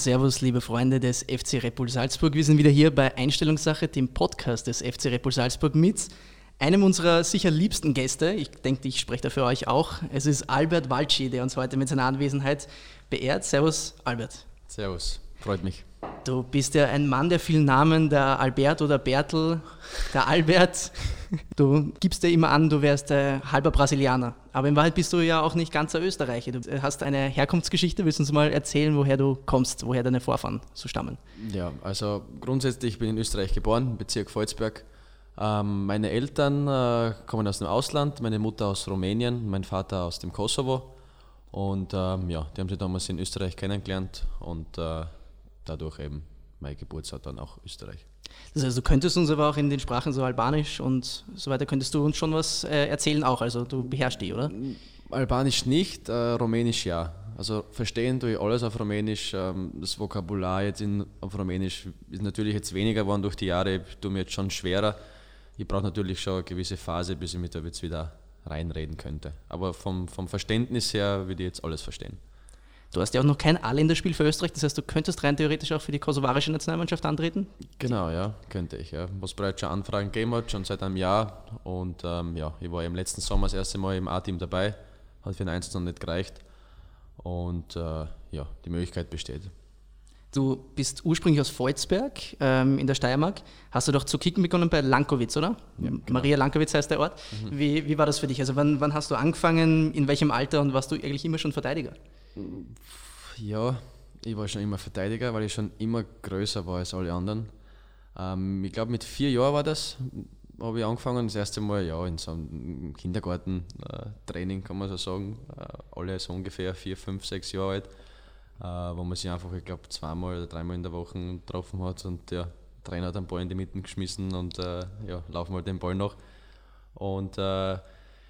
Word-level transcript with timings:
Servus, 0.00 0.40
liebe 0.40 0.62
Freunde 0.62 0.98
des 0.98 1.24
FC 1.24 1.62
Repul 1.62 1.90
Salzburg. 1.90 2.32
Wir 2.32 2.42
sind 2.42 2.56
wieder 2.56 2.70
hier 2.70 2.94
bei 2.94 3.14
Einstellungssache, 3.18 3.86
dem 3.86 4.08
Podcast 4.08 4.66
des 4.66 4.78
FC 4.78 5.06
Repul 5.06 5.30
Salzburg 5.30 5.74
mit 5.74 6.08
einem 6.58 6.84
unserer 6.84 7.22
sicher 7.22 7.50
liebsten 7.50 7.92
Gäste. 7.92 8.32
Ich 8.32 8.50
denke, 8.50 8.88
ich 8.88 8.98
spreche 8.98 9.24
da 9.24 9.30
für 9.30 9.44
euch 9.44 9.68
auch. 9.68 9.96
Es 10.10 10.24
ist 10.24 10.48
Albert 10.48 10.88
Walci, 10.88 11.28
der 11.28 11.42
uns 11.42 11.58
heute 11.58 11.76
mit 11.76 11.90
seiner 11.90 12.04
Anwesenheit 12.04 12.66
beehrt. 13.10 13.44
Servus, 13.44 13.94
Albert. 14.04 14.46
Servus, 14.68 15.20
freut 15.38 15.62
mich. 15.62 15.84
Du 16.24 16.42
bist 16.42 16.74
ja 16.74 16.86
ein 16.86 17.08
Mann 17.08 17.28
der 17.28 17.40
vielen 17.40 17.64
Namen, 17.64 18.10
der 18.10 18.38
Albert 18.40 18.82
oder 18.82 18.98
Bertel, 18.98 19.60
der 20.12 20.26
Albert. 20.26 20.92
Du 21.56 21.92
gibst 22.00 22.22
dir 22.22 22.30
immer 22.30 22.50
an, 22.50 22.68
du 22.68 22.82
wärst 22.82 23.10
äh, 23.10 23.40
halber 23.40 23.70
Brasilianer. 23.70 24.34
Aber 24.52 24.68
in 24.68 24.76
Wahrheit 24.76 24.94
bist 24.94 25.12
du 25.12 25.18
ja 25.18 25.40
auch 25.40 25.54
nicht 25.54 25.72
ganzer 25.72 26.00
Österreicher. 26.00 26.52
Du 26.52 26.82
hast 26.82 27.02
eine 27.02 27.28
Herkunftsgeschichte. 27.28 28.04
Willst 28.04 28.18
du 28.18 28.22
uns 28.22 28.32
mal 28.32 28.50
erzählen, 28.52 28.96
woher 28.96 29.16
du 29.16 29.38
kommst, 29.46 29.86
woher 29.86 30.02
deine 30.02 30.20
Vorfahren 30.20 30.60
so 30.74 30.88
stammen? 30.88 31.18
Ja, 31.52 31.72
also 31.82 32.22
grundsätzlich 32.40 32.98
bin 32.98 33.08
ich 33.08 33.14
in 33.14 33.18
Österreich 33.18 33.52
geboren, 33.52 33.96
Bezirk 33.96 34.30
Volzberg. 34.30 34.84
Ähm, 35.38 35.86
meine 35.86 36.10
Eltern 36.10 36.66
äh, 36.66 37.14
kommen 37.26 37.46
aus 37.46 37.58
dem 37.58 37.68
Ausland, 37.68 38.20
meine 38.20 38.38
Mutter 38.38 38.66
aus 38.66 38.88
Rumänien, 38.88 39.48
mein 39.48 39.64
Vater 39.64 40.04
aus 40.04 40.18
dem 40.18 40.32
Kosovo. 40.32 40.94
Und 41.52 41.92
ähm, 41.94 42.28
ja, 42.28 42.46
die 42.56 42.60
haben 42.60 42.68
sich 42.68 42.78
damals 42.78 43.08
in 43.08 43.18
Österreich 43.18 43.56
kennengelernt 43.56 44.26
und 44.40 44.78
äh, 44.78 45.04
dadurch 45.64 45.98
eben 45.98 46.22
mein 46.60 46.76
Geburtsort 46.76 47.26
dann 47.26 47.38
auch 47.38 47.58
Österreich. 47.64 48.06
Das 48.54 48.64
heißt, 48.64 48.78
du 48.78 48.82
könntest 48.82 49.16
uns 49.16 49.30
aber 49.30 49.48
auch 49.48 49.56
in 49.56 49.70
den 49.70 49.80
Sprachen 49.80 50.12
so 50.12 50.22
Albanisch 50.22 50.80
und 50.80 51.24
so 51.34 51.50
weiter, 51.50 51.66
könntest 51.66 51.94
du 51.94 52.04
uns 52.04 52.16
schon 52.16 52.32
was 52.32 52.64
äh, 52.64 52.86
erzählen 52.86 53.24
auch, 53.24 53.42
also 53.42 53.64
du 53.64 53.82
beherrschst 53.82 54.20
die, 54.20 54.32
oder? 54.32 54.50
Albanisch 55.10 55.66
nicht, 55.66 56.08
äh, 56.08 56.12
Rumänisch 56.12 56.86
ja. 56.86 57.14
Also 57.36 57.64
verstehen 57.70 58.20
tue 58.20 58.32
ich 58.32 58.40
alles 58.40 58.62
auf 58.62 58.78
Rumänisch. 58.78 59.32
Ähm, 59.34 59.72
das 59.74 59.98
Vokabular 59.98 60.62
jetzt 60.62 60.80
in, 60.80 61.06
auf 61.20 61.36
Rumänisch 61.36 61.88
ist 62.10 62.22
natürlich 62.22 62.54
jetzt 62.54 62.74
weniger 62.74 63.02
geworden 63.02 63.22
durch 63.22 63.34
die 63.34 63.46
Jahre, 63.46 63.76
ich 63.76 63.96
tue 63.96 64.10
mir 64.10 64.20
jetzt 64.20 64.32
schon 64.32 64.50
schwerer. 64.50 64.96
Ich 65.56 65.66
brauche 65.66 65.82
natürlich 65.82 66.20
schon 66.20 66.34
eine 66.34 66.44
gewisse 66.44 66.76
Phase, 66.76 67.16
bis 67.16 67.34
ich 67.34 67.40
mich 67.40 67.50
da 67.50 67.58
jetzt 67.60 67.82
wieder 67.82 68.12
reinreden 68.46 68.96
könnte. 68.96 69.32
Aber 69.48 69.74
vom, 69.74 70.08
vom 70.08 70.28
Verständnis 70.28 70.94
her 70.94 71.26
würde 71.26 71.42
ich 71.42 71.48
jetzt 71.48 71.64
alles 71.64 71.82
verstehen. 71.82 72.18
Du 72.92 73.00
hast 73.00 73.14
ja 73.14 73.20
auch 73.20 73.24
noch 73.24 73.38
kein 73.38 73.62
A-Länderspiel 73.62 74.14
für 74.14 74.24
Österreich, 74.24 74.52
das 74.52 74.64
heißt, 74.64 74.76
du 74.76 74.82
könntest 74.82 75.22
rein 75.22 75.36
theoretisch 75.36 75.70
auch 75.70 75.80
für 75.80 75.92
die 75.92 76.00
kosovarische 76.00 76.50
Nationalmannschaft 76.50 77.06
antreten? 77.06 77.46
Genau, 77.78 78.10
ja, 78.10 78.34
könnte 78.48 78.76
ich. 78.78 78.90
Ja. 78.90 79.06
Was 79.20 79.32
bereits 79.32 79.60
schon 79.60 79.70
Anfragen 79.70 80.10
gegeben 80.10 80.34
hat, 80.34 80.50
schon 80.50 80.64
seit 80.64 80.82
einem 80.82 80.96
Jahr. 80.96 81.44
Und 81.62 82.02
ähm, 82.04 82.36
ja, 82.36 82.52
ich 82.58 82.70
war 82.70 82.82
im 82.82 82.96
letzten 82.96 83.20
Sommer 83.20 83.46
das 83.46 83.54
erste 83.54 83.78
Mal 83.78 83.96
im 83.96 84.08
A-Team 84.08 84.38
dabei, 84.38 84.74
hat 85.22 85.36
für 85.36 85.44
den 85.44 85.50
Einzel 85.50 85.78
noch 85.78 85.86
nicht 85.86 86.00
gereicht. 86.00 86.34
Und 87.18 87.76
äh, 87.76 88.06
ja, 88.32 88.46
die 88.64 88.70
Möglichkeit 88.70 89.08
besteht. 89.08 89.42
Du 90.32 90.64
bist 90.74 91.04
ursprünglich 91.04 91.40
aus 91.40 91.50
Volzberg 91.50 92.20
ähm, 92.40 92.78
in 92.78 92.86
der 92.88 92.94
Steiermark. 92.94 93.42
Hast 93.70 93.86
du 93.86 93.92
doch 93.92 94.04
zu 94.04 94.16
kicken 94.16 94.42
begonnen 94.42 94.68
bei 94.68 94.80
Lankowitz, 94.80 95.36
oder? 95.36 95.56
Ja, 95.78 95.90
genau. 95.90 96.00
Maria 96.08 96.36
Lankowitz 96.36 96.74
heißt 96.74 96.90
der 96.90 96.98
Ort. 96.98 97.20
Mhm. 97.44 97.58
Wie, 97.58 97.86
wie 97.86 97.98
war 97.98 98.06
das 98.06 98.18
für 98.18 98.26
dich? 98.26 98.40
Also 98.40 98.56
wann, 98.56 98.80
wann 98.80 98.94
hast 98.94 99.10
du 99.10 99.16
angefangen, 99.16 99.92
in 99.92 100.08
welchem 100.08 100.30
Alter 100.30 100.60
und 100.60 100.72
warst 100.72 100.90
du 100.90 100.96
eigentlich 100.96 101.24
immer 101.24 101.38
schon 101.38 101.52
Verteidiger? 101.52 101.92
Ja, 103.36 103.78
ich 104.24 104.36
war 104.36 104.48
schon 104.48 104.62
immer 104.62 104.78
Verteidiger, 104.78 105.32
weil 105.32 105.44
ich 105.44 105.52
schon 105.52 105.72
immer 105.78 106.04
größer 106.22 106.66
war 106.66 106.78
als 106.78 106.94
alle 106.94 107.12
anderen. 107.12 107.48
Ähm, 108.18 108.64
ich 108.64 108.72
glaube, 108.72 108.90
mit 108.90 109.04
vier 109.04 109.30
Jahren 109.30 109.54
war 109.54 109.62
das, 109.62 109.96
habe 110.60 110.78
ich 110.78 110.84
angefangen. 110.84 111.26
Das 111.26 111.36
erste 111.36 111.60
Mal 111.60 111.84
ja, 111.84 112.06
in 112.06 112.18
so 112.18 112.32
einem 112.32 112.94
Kindergarten-Training, 112.96 114.60
äh, 114.60 114.62
kann 114.62 114.78
man 114.78 114.88
so 114.88 114.96
sagen. 114.96 115.38
Äh, 115.56 115.98
alle 115.98 116.18
so 116.18 116.32
ungefähr 116.32 116.74
vier, 116.74 116.96
fünf, 116.96 117.24
sechs 117.24 117.52
Jahre 117.52 117.70
alt, 117.70 117.88
äh, 118.60 118.96
wo 118.96 119.04
man 119.04 119.16
sich 119.16 119.30
einfach, 119.30 119.52
ich 119.52 119.64
glaube, 119.64 119.88
zweimal 119.88 120.36
oder 120.36 120.46
dreimal 120.46 120.76
in 120.76 120.82
der 120.82 120.92
Woche 120.92 121.18
getroffen 121.18 121.82
hat. 121.82 122.04
Und 122.04 122.30
der 122.30 122.48
Trainer 122.84 123.06
hat 123.06 123.14
den 123.14 123.26
Ball 123.26 123.42
in 123.42 123.48
die 123.48 123.54
Mitte 123.54 123.80
geschmissen 123.80 124.34
und 124.34 124.58
äh, 124.58 124.80
ja, 125.06 125.22
laufen 125.28 125.54
halt 125.54 125.66
den 125.66 125.78
Ball 125.78 125.94
noch. 125.94 126.16
Und 126.94 127.38
äh, 127.38 127.78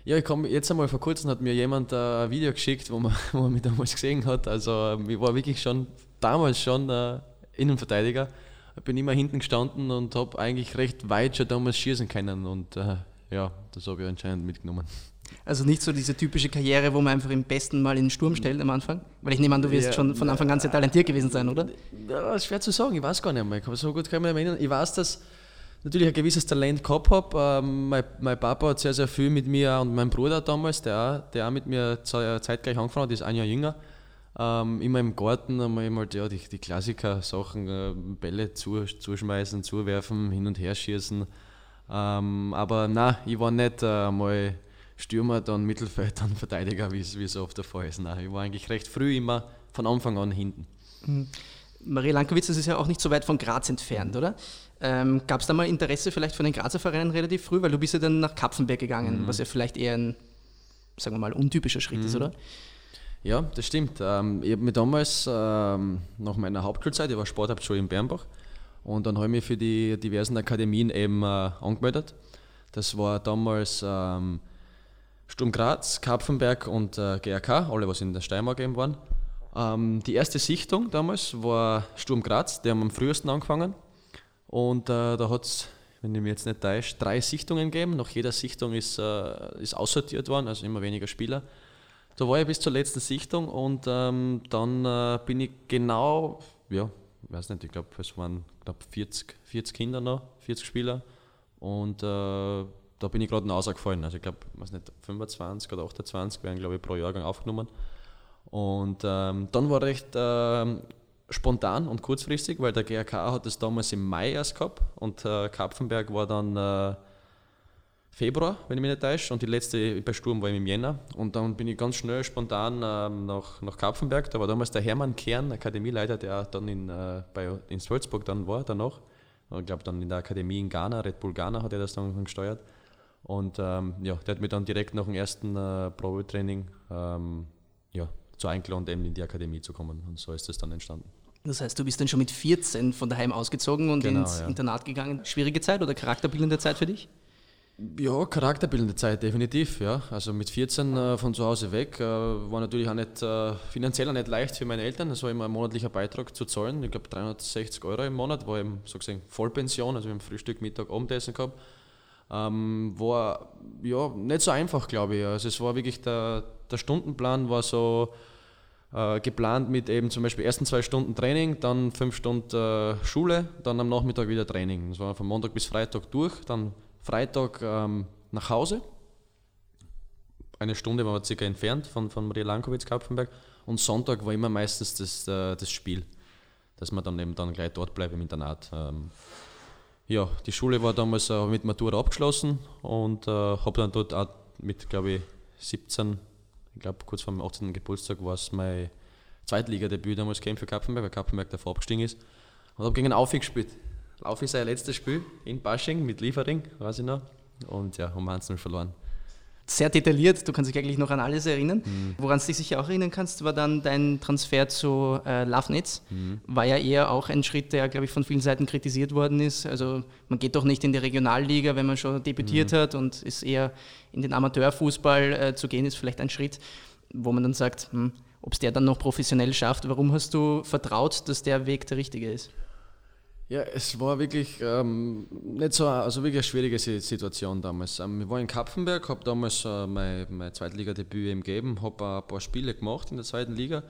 ja, 0.05 0.17
ich 0.17 0.25
komme 0.25 0.49
jetzt 0.49 0.71
einmal 0.71 0.89
vor 0.89 1.01
kurzem 1.01 1.31
hat 1.31 1.41
mir 1.41 1.55
jemand 1.55 1.93
äh, 1.93 2.25
ein 2.25 2.31
Video 2.31 2.53
geschickt, 2.53 2.91
wo 2.91 2.99
man, 2.99 3.15
wo 3.33 3.43
man 3.43 3.53
mich 3.53 3.63
damals 3.63 3.93
gesehen 3.93 4.25
hat. 4.25 4.49
Also 4.49 4.71
ähm, 4.73 5.09
ich 5.09 5.21
war 5.21 5.35
wirklich 5.35 5.61
schon 5.61 5.87
damals 6.21 6.61
schon 6.61 6.89
äh, 6.89 7.21
Innenverteidiger. 7.57 8.29
Ich 8.77 8.85
bin 8.85 8.97
immer 8.97 9.13
hinten 9.13 9.41
gestanden 9.41 9.91
und 9.91 10.15
habe 10.15 10.39
eigentlich 10.39 10.77
recht 10.79 11.09
weit 11.09 11.37
schon 11.37 11.49
damals 11.49 11.77
schießen 11.77 12.09
können 12.09 12.47
und 12.47 12.77
äh, 12.77 12.97
ja, 13.31 13.53
das 13.73 13.87
habe 13.87 14.03
ich 14.03 14.09
anscheinend 14.09 14.47
mitgenommen. 14.47 14.87
Also 15.45 15.65
nicht 15.65 15.83
so 15.83 15.93
diese 15.93 16.17
typische 16.17 16.49
Karriere, 16.49 16.93
wo 16.93 17.01
man 17.01 17.15
einfach 17.15 17.31
im 17.31 17.45
besten 17.45 17.83
Mal 17.83 17.97
in 17.97 18.05
den 18.05 18.11
Sturm 18.11 18.35
stellt 18.35 18.61
am 18.61 18.71
Anfang? 18.71 19.01
Weil 19.23 19.35
ich 19.35 19.41
nehme 19.41 19.55
an, 19.55 19.63
du 19.63 19.71
wirst 19.71 19.89
ja, 19.89 19.93
schon 19.93 20.15
von 20.15 20.29
Anfang 20.29 20.51
an 20.51 20.61
sehr 20.61 20.71
talentiert 20.71 21.07
gewesen 21.07 21.31
sein, 21.31 21.49
oder? 21.49 21.69
Ja, 22.09 22.39
schwer 22.39 22.61
zu 22.61 22.73
sagen, 22.73 22.97
ich 22.97 23.03
weiß 23.03 23.23
gar 23.23 23.33
nicht 23.33 23.45
mehr. 23.45 23.63
So 23.75 23.93
gut 23.93 24.11
kann 24.11 24.25
ich 24.25 24.33
mich 24.33 24.35
erinnern. 24.35 24.57
Ich 24.61 24.69
weiß, 24.69 24.95
dass 24.95 25.23
natürlich 25.83 26.09
ein 26.09 26.15
gewisses 26.15 26.47
Talent 26.47 26.83
gehabt 26.85 27.11
habe. 27.11 27.61
Ähm, 27.63 27.89
mein, 27.89 28.05
mein, 28.21 28.39
Papa 28.39 28.69
hat 28.69 28.81
sehr, 28.81 28.95
sehr 28.95 29.09
viel 29.09 29.31
mit 29.31 29.47
mir 29.47 29.79
und 29.81 29.95
mein 29.95 30.11
Bruder 30.11 30.41
damals, 30.41 30.83
der, 30.83 31.21
der 31.33 31.47
auch 31.47 31.51
mit 31.51 31.67
mir 31.67 32.03
zeitgleich 32.05 32.77
angefangen 32.77 33.05
hat, 33.05 33.13
ist 33.13 33.23
ein 33.23 33.37
Jahr 33.37 33.47
jünger. 33.47 33.77
Ähm, 34.39 34.81
immer 34.81 35.01
im 35.01 35.17
Garten 35.17 35.61
haben 35.61 35.75
wir 35.75 36.07
ja, 36.13 36.29
die, 36.29 36.39
die 36.39 36.59
Klassiker-Sachen, 36.59 37.69
äh, 37.69 37.93
Bälle 37.95 38.55
zu, 38.55 38.85
zuschmeißen, 38.85 39.63
zuwerfen, 39.63 40.31
hin 40.31 40.47
und 40.47 40.59
her 40.59 40.75
schießen. 40.75 41.27
Ähm, 41.91 42.55
aber 42.55 42.87
nein, 42.87 43.17
ich 43.27 43.39
war 43.41 43.51
nicht 43.51 43.83
äh, 43.83 44.11
mal 44.11 44.55
Stürmer, 44.97 45.41
dann 45.41 45.65
Mittelfeld, 45.65 46.21
dann 46.21 46.37
Verteidiger, 46.37 46.91
wie 46.93 47.01
es 47.01 47.37
oft 47.37 47.57
der 47.57 47.65
Fall 47.65 47.87
ist. 47.87 47.99
Nein, 47.99 48.27
ich 48.27 48.33
war 48.33 48.43
eigentlich 48.43 48.69
recht 48.71 48.87
früh 48.87 49.17
immer 49.17 49.49
von 49.73 49.87
Anfang 49.87 50.17
an 50.19 50.31
hinten. 50.31 50.67
Mhm. 51.07 51.29
Maria 51.83 52.13
Lankowitz, 52.13 52.49
das 52.49 52.59
ist 52.59 52.67
ja 52.67 52.77
auch 52.77 52.87
nicht 52.87 53.01
so 53.01 53.11
weit 53.11 53.25
von 53.25 53.39
Graz 53.39 53.71
entfernt, 53.71 54.15
oder? 54.15 54.37
Ähm, 54.81 55.23
Gab 55.27 55.41
es 55.41 55.47
da 55.47 55.53
mal 55.53 55.67
Interesse 55.67 56.11
vielleicht 56.11 56.35
von 56.35 56.45
den 56.45 56.53
Grazer 56.53 56.79
Vereinen 56.79 57.11
relativ 57.11 57.45
früh? 57.45 57.61
Weil 57.61 57.71
du 57.71 57.79
bist 57.79 57.95
ja 57.95 58.01
dann 58.01 58.21
nach 58.21 58.35
Kapfenberg 58.35 58.81
gegangen, 58.81 59.23
mhm. 59.23 59.27
was 59.27 59.39
ja 59.39 59.45
vielleicht 59.45 59.77
eher 59.77 59.95
ein, 59.95 60.17
sagen 60.97 61.17
wir 61.17 61.21
mal, 61.21 61.33
untypischer 61.33 61.81
Schritt 61.81 62.01
mhm. 62.01 62.07
ist, 62.07 62.17
oder? 62.17 62.33
Ja, 63.23 63.43
das 63.43 63.67
stimmt. 63.67 63.99
Ähm, 64.01 64.43
ich 64.43 64.53
habe 64.53 64.63
mich 64.63 64.73
damals 64.73 65.29
ähm, 65.31 66.01
nach 66.17 66.37
meiner 66.37 66.63
Hauptschulzeit, 66.63 67.11
ich 67.11 67.17
war 67.17 67.27
Sporthauptschule 67.27 67.79
in 67.79 67.89
Bernbach, 67.89 68.25
und 68.83 69.07
dann 69.07 69.17
habe 69.17 69.27
ich 69.27 69.31
mich 69.31 69.45
für 69.45 69.57
die 69.59 70.01
diversen 70.01 70.37
Akademien 70.39 70.89
eben 70.89 71.23
äh, 71.23 71.27
angemeldet. 71.61 72.15
Das 72.73 72.97
war 72.97 73.19
damals 73.19 73.85
ähm, 73.87 74.41
Sturm 75.27 75.53
Graz, 75.53 76.01
Kapfenberg 76.01 76.67
und 76.67 76.97
äh, 76.97 77.19
GRK, 77.19 77.69
alle 77.71 77.87
was 77.87 78.01
in 78.01 78.15
der 78.15 78.21
Steiermark 78.23 78.59
eben 78.61 78.77
waren. 78.77 78.97
Ähm, 79.55 80.03
die 80.05 80.15
erste 80.15 80.39
Sichtung 80.39 80.91
damals 80.91 81.35
war 81.43 81.85
Sturm 81.97 82.23
Graz, 82.23 82.63
die 82.63 82.71
haben 82.71 82.81
am 82.81 82.91
frühesten 82.91 83.29
angefangen. 83.29 83.75
Und 84.51 84.91
äh, 84.91 85.17
da 85.17 85.31
hat 85.31 85.45
es, 85.45 85.69
wenn 86.03 86.13
ich 86.13 86.21
mich 86.21 86.31
jetzt 86.31 86.45
nicht 86.45 86.61
täusche, 86.61 86.97
drei 86.97 87.21
Sichtungen 87.21 87.71
gegeben. 87.71 87.97
Nach 87.97 88.09
jeder 88.09 88.33
Sichtung 88.33 88.73
ist, 88.73 88.99
äh, 88.99 89.63
ist 89.63 89.75
aussortiert 89.75 90.29
worden, 90.29 90.49
also 90.49 90.67
immer 90.67 90.83
weniger 90.83 91.07
Spieler. 91.07 91.43
Da 92.17 92.29
war 92.29 92.41
ich 92.41 92.47
bis 92.47 92.59
zur 92.59 92.73
letzten 92.73 92.99
Sichtung 92.99 93.49
und 93.49 93.85
ähm, 93.87 94.43
dann 94.51 94.85
äh, 94.85 95.21
bin 95.25 95.41
ich 95.41 95.51
genau, 95.69 96.41
ja, 96.69 96.91
ich 97.23 97.33
weiß 97.33 97.51
nicht, 97.51 97.63
ich 97.63 97.71
glaube, 97.71 97.89
es 97.99 98.19
waren 98.19 98.45
knapp 98.65 98.83
40, 98.91 99.37
40 99.45 99.75
Kinder 99.75 100.01
noch, 100.01 100.23
40 100.41 100.67
Spieler. 100.67 101.03
Und 101.61 102.03
äh, 102.03 102.07
da 102.07 103.09
bin 103.09 103.21
ich 103.21 103.29
gerade 103.29 103.47
noch 103.47 103.55
rausgefallen. 103.55 104.03
Also 104.03 104.17
ich 104.17 104.23
glaube, 104.23 104.39
25 105.03 105.73
oder 105.73 105.85
28 105.85 106.43
werden, 106.43 106.59
glaube 106.59 106.75
ich, 106.75 106.83
pro 106.83 106.97
Jahrgang 106.97 107.23
aufgenommen. 107.23 107.69
Und 108.47 109.03
ähm, 109.05 109.49
dann 109.53 109.71
war 109.71 109.81
recht 109.81 110.09
ähm, 110.15 110.81
spontan 111.31 111.87
und 111.87 112.03
kurzfristig, 112.03 112.61
weil 112.61 112.73
der 112.73 112.85
GRK 112.85 113.33
hat 113.33 113.47
es 113.47 113.59
damals 113.59 113.93
im 113.93 114.05
Mai 114.05 114.33
erst 114.33 114.57
gehabt 114.57 114.83
und 114.97 115.25
äh, 115.25 115.49
Kapfenberg 115.49 116.13
war 116.13 116.27
dann 116.27 116.57
äh, 116.57 116.97
Februar, 118.11 118.59
wenn 118.69 118.77
ich 118.77 118.83
mich 118.83 118.91
nicht 118.91 119.01
täusche, 119.01 119.33
und 119.33 119.41
die 119.41 119.47
letzte 119.47 120.03
bei 120.03 120.13
Sturm 120.13 120.43
war 120.43 120.51
im 120.51 120.67
Jänner. 120.67 120.99
Und 121.17 121.37
dann 121.37 121.57
bin 121.57 121.69
ich 121.69 121.79
ganz 121.79 121.97
schnell 121.97 122.23
spontan 122.23 122.83
ähm, 122.85 123.25
nach, 123.25 123.63
nach 123.63 123.77
Kapfenberg. 123.77 124.31
Da 124.31 124.39
war 124.39 124.47
damals 124.47 124.71
der 124.71 124.83
Hermann 124.83 125.17
Kern, 125.17 125.53
Akademieleiter, 125.53 126.19
der 126.19 126.45
dann 126.45 126.69
in, 126.69 126.89
äh, 126.89 127.23
bei, 127.33 127.59
in 127.69 127.79
Salzburg 127.79 128.25
dann 128.25 128.47
war, 128.47 128.65
danach. 128.65 129.01
Ich 129.59 129.65
glaube 129.65 129.83
dann 129.85 130.03
in 130.03 130.09
der 130.09 130.19
Akademie 130.19 130.61
in 130.61 130.69
Ghana, 130.69 131.01
Red 131.01 131.19
Bull 131.19 131.33
Ghana 131.33 131.63
hat 131.63 131.73
er 131.73 131.79
das 131.79 131.95
dann 131.95 132.25
gesteuert. 132.25 132.61
Und 133.23 133.59
ähm, 133.59 133.95
ja, 134.03 134.15
der 134.15 134.35
hat 134.35 134.41
mich 134.41 134.51
dann 134.51 134.65
direkt 134.65 134.95
nach 134.95 135.05
dem 135.05 135.15
ersten 135.15 135.57
äh, 135.57 135.91
Probetraining 135.91 136.69
ähm, 136.91 137.47
ja, 137.93 138.09
zu 138.37 138.49
eingeladen, 138.49 138.87
eben 138.89 139.05
in 139.05 139.15
die 139.15 139.23
Akademie 139.23 139.61
zu 139.61 139.73
kommen. 139.73 140.03
Und 140.07 140.19
so 140.19 140.33
ist 140.33 140.49
es 140.49 140.59
dann 140.59 140.73
entstanden. 140.73 141.09
Das 141.45 141.61
heißt, 141.61 141.79
du 141.79 141.85
bist 141.85 142.01
dann 142.01 142.09
schon 142.09 142.19
mit 142.19 142.31
14 142.31 142.93
von 142.93 143.09
daheim 143.09 143.33
ausgezogen 143.33 143.91
und 143.91 144.03
genau, 144.03 144.21
ins 144.21 144.41
ja. 144.41 144.47
Internat 144.47 144.85
gegangen. 144.85 145.25
Schwierige 145.25 145.61
Zeit 145.61 145.83
oder 145.83 145.95
charakterbildende 145.95 146.59
Zeit 146.59 146.77
für 146.77 146.87
dich? 146.87 147.09
Ja, 147.99 148.27
charakterbildende 148.27 148.95
Zeit, 148.95 149.23
definitiv. 149.23 149.81
Ja. 149.81 150.03
Also 150.11 150.35
mit 150.35 150.51
14 150.51 150.95
äh, 150.95 151.17
von 151.17 151.33
zu 151.33 151.47
Hause 151.47 151.73
weg 151.73 151.99
äh, 151.99 152.05
war 152.05 152.61
natürlich 152.61 152.87
auch 152.91 152.95
nicht 152.95 153.23
äh, 153.23 153.55
finanziell 153.71 154.07
auch 154.11 154.13
nicht 154.13 154.29
leicht 154.29 154.57
für 154.57 154.67
meine 154.67 154.83
Eltern. 154.83 155.11
Es 155.11 155.23
war 155.23 155.31
immer 155.31 155.47
ein 155.47 155.51
monatlicher 155.51 155.89
Beitrag 155.89 156.37
zu 156.37 156.45
zahlen. 156.45 156.83
Ich 156.83 156.91
glaube 156.91 157.09
360 157.09 157.83
Euro 157.87 158.05
im 158.05 158.13
Monat, 158.13 158.47
war 158.47 158.59
eben 158.59 158.81
so 158.85 158.99
gesehen 158.99 159.23
Vollpension, 159.29 159.97
also 159.97 160.09
wir 160.09 160.13
haben 160.13 160.21
Frühstück, 160.21 160.61
Mittag, 160.61 160.91
Abendessen 160.91 161.33
gehabt. 161.33 161.59
Ähm, 162.31 162.93
war 162.99 163.49
ja 163.83 164.09
nicht 164.11 164.43
so 164.43 164.51
einfach, 164.51 164.87
glaube 164.87 165.17
ich. 165.17 165.25
Also 165.25 165.49
es 165.49 165.59
war 165.59 165.75
wirklich 165.75 166.03
der, 166.03 166.45
der 166.71 166.77
Stundenplan 166.77 167.49
war 167.49 167.63
so 167.63 168.13
äh, 168.93 169.21
geplant 169.21 169.71
mit 169.71 169.89
eben 169.89 170.11
zum 170.11 170.23
Beispiel 170.23 170.45
ersten 170.45 170.67
zwei 170.67 170.83
Stunden 170.83 171.15
Training, 171.15 171.61
dann 171.61 171.93
fünf 171.93 172.17
Stunden 172.17 172.57
äh, 172.57 173.05
Schule, 173.05 173.49
dann 173.63 173.81
am 173.81 173.89
Nachmittag 173.89 174.29
wieder 174.29 174.47
Training. 174.47 174.91
Das 174.91 174.99
war 174.99 175.15
von 175.15 175.27
Montag 175.27 175.55
bis 175.55 175.67
Freitag 175.67 176.11
durch, 176.11 176.33
dann 176.45 176.75
Freitag 177.03 177.61
ähm, 177.63 178.07
nach 178.33 178.51
Hause. 178.51 178.83
Eine 180.59 180.75
Stunde 180.75 181.07
waren 181.07 181.15
wir 181.15 181.25
circa 181.25 181.45
entfernt 181.45 181.87
von, 181.87 182.11
von 182.11 182.29
Maria 182.29 182.45
Lankowitz, 182.45 182.85
Kapfenberg. 182.85 183.31
Und 183.65 183.81
Sonntag 183.81 184.25
war 184.25 184.33
immer 184.33 184.49
meistens 184.49 184.95
das, 184.95 185.27
äh, 185.29 185.57
das 185.57 185.71
Spiel, 185.71 186.05
dass 186.77 186.93
man 186.93 187.05
dann 187.05 187.19
eben 187.19 187.35
dann 187.35 187.53
gleich 187.53 187.73
dort 187.73 187.95
bleibt 187.95 188.13
im 188.13 188.21
Internat. 188.21 188.71
Ähm, 188.73 189.11
ja, 190.07 190.29
die 190.45 190.53
Schule 190.53 190.83
war 190.83 190.93
damals 190.93 191.31
äh, 191.31 191.47
mit 191.47 191.65
Matura 191.65 191.99
abgeschlossen 191.99 192.59
und 192.83 193.29
äh, 193.29 193.31
habe 193.31 193.81
dann 193.81 193.93
dort 193.93 194.13
auch 194.13 194.29
mit, 194.59 194.91
glaube 194.91 195.11
ich, 195.13 195.23
17 195.59 196.19
ich 196.75 196.81
glaube 196.81 197.05
kurz 197.05 197.23
vor 197.23 197.35
meinem 197.35 197.47
18. 197.47 197.73
Geburtstag 197.73 198.23
war 198.25 198.35
es 198.35 198.53
mein 198.53 198.91
Zweitligadebüt 199.47 200.19
damals 200.19 200.39
für 200.39 200.67
Kapfenberg, 200.67 201.05
weil 201.05 201.11
Kapfenberg 201.11 201.51
davor 201.51 201.73
abgestiegen 201.73 202.05
ist. 202.05 202.19
Und 202.77 202.85
habe 202.85 202.95
gegen 202.95 203.13
Aufi 203.13 203.39
gespielt. 203.39 203.69
Aufi 204.23 204.47
sein 204.47 204.67
letztes 204.67 204.97
Spiel 204.97 205.23
in 205.45 205.61
Basching 205.61 206.05
mit 206.05 206.21
Liefering, 206.21 206.63
weiß 206.79 207.01
ich 207.01 207.05
noch. 207.05 207.23
Und 207.67 207.97
ja, 207.97 208.15
haben 208.15 208.29
1 208.29 208.53
verloren 208.57 208.95
sehr 209.71 209.89
detailliert, 209.89 210.47
du 210.47 210.53
kannst 210.53 210.69
dich 210.69 210.77
eigentlich 210.77 210.99
noch 210.99 211.11
an 211.11 211.21
alles 211.21 211.47
erinnern. 211.47 211.83
Mhm. 211.85 212.15
Woran 212.19 212.41
du 212.41 212.47
dich 212.47 212.57
sicher 212.57 212.81
auch 212.81 212.89
erinnern 212.89 213.11
kannst, 213.11 213.45
war 213.45 213.53
dann 213.53 213.83
dein 213.83 214.21
Transfer 214.21 214.69
zu 214.69 215.21
äh, 215.25 215.45
Lafnitz. 215.45 216.03
Mhm. 216.11 216.41
War 216.47 216.65
ja 216.65 216.77
eher 216.77 217.11
auch 217.11 217.29
ein 217.29 217.45
Schritt, 217.45 217.73
der, 217.73 217.89
glaube 217.89 218.07
ich, 218.07 218.11
von 218.11 218.25
vielen 218.25 218.41
Seiten 218.41 218.67
kritisiert 218.67 219.15
worden 219.15 219.39
ist. 219.41 219.67
Also 219.67 220.03
man 220.29 220.39
geht 220.39 220.57
doch 220.57 220.65
nicht 220.65 220.83
in 220.83 220.93
die 220.93 220.99
Regionalliga, 220.99 221.77
wenn 221.77 221.87
man 221.87 221.97
schon 221.97 222.23
debütiert 222.23 222.73
mhm. 222.73 222.77
hat 222.77 222.95
und 222.97 223.23
ist 223.23 223.43
eher 223.45 223.73
in 224.13 224.23
den 224.23 224.33
Amateurfußball 224.33 225.33
äh, 225.33 225.55
zu 225.55 225.69
gehen, 225.69 225.87
ist 225.87 225.97
vielleicht 225.97 226.21
ein 226.21 226.31
Schritt, 226.31 226.59
wo 227.15 227.31
man 227.31 227.45
dann 227.45 227.55
sagt, 227.55 227.89
hm, 227.93 228.13
ob 228.43 228.55
es 228.55 228.59
der 228.59 228.73
dann 228.73 228.85
noch 228.85 228.99
professionell 228.99 229.53
schafft. 229.53 229.89
Warum 229.89 230.13
hast 230.13 230.35
du 230.35 230.65
vertraut, 230.65 231.29
dass 231.29 231.43
der 231.43 231.67
Weg 231.67 231.87
der 231.87 231.97
richtige 231.97 232.33
ist? 232.33 232.51
Ja, 233.51 233.63
es 233.63 233.99
war 233.99 234.21
wirklich 234.21 234.61
ähm, 234.61 235.27
nicht 235.43 235.73
so, 235.73 235.89
also 235.89 236.23
wirklich 236.23 236.37
eine 236.37 236.43
schwierige 236.45 236.79
Situation 236.79 237.61
damals. 237.61 237.99
Ähm, 237.99 238.23
ich 238.23 238.29
war 238.29 238.39
in 238.39 238.47
Kapfenberg, 238.47 239.09
habe 239.09 239.25
damals 239.25 239.65
äh, 239.65 239.89
mein, 239.89 240.29
mein 240.31 240.55
Zweitligadebüt 240.55 241.27
eben 241.27 241.43
gegeben, 241.43 241.83
habe 241.83 242.05
ein 242.05 242.29
paar 242.29 242.41
Spiele 242.41 242.75
gemacht 242.75 243.11
in 243.11 243.17
der 243.17 243.27
zweiten 243.27 243.57
Liga. 243.57 243.83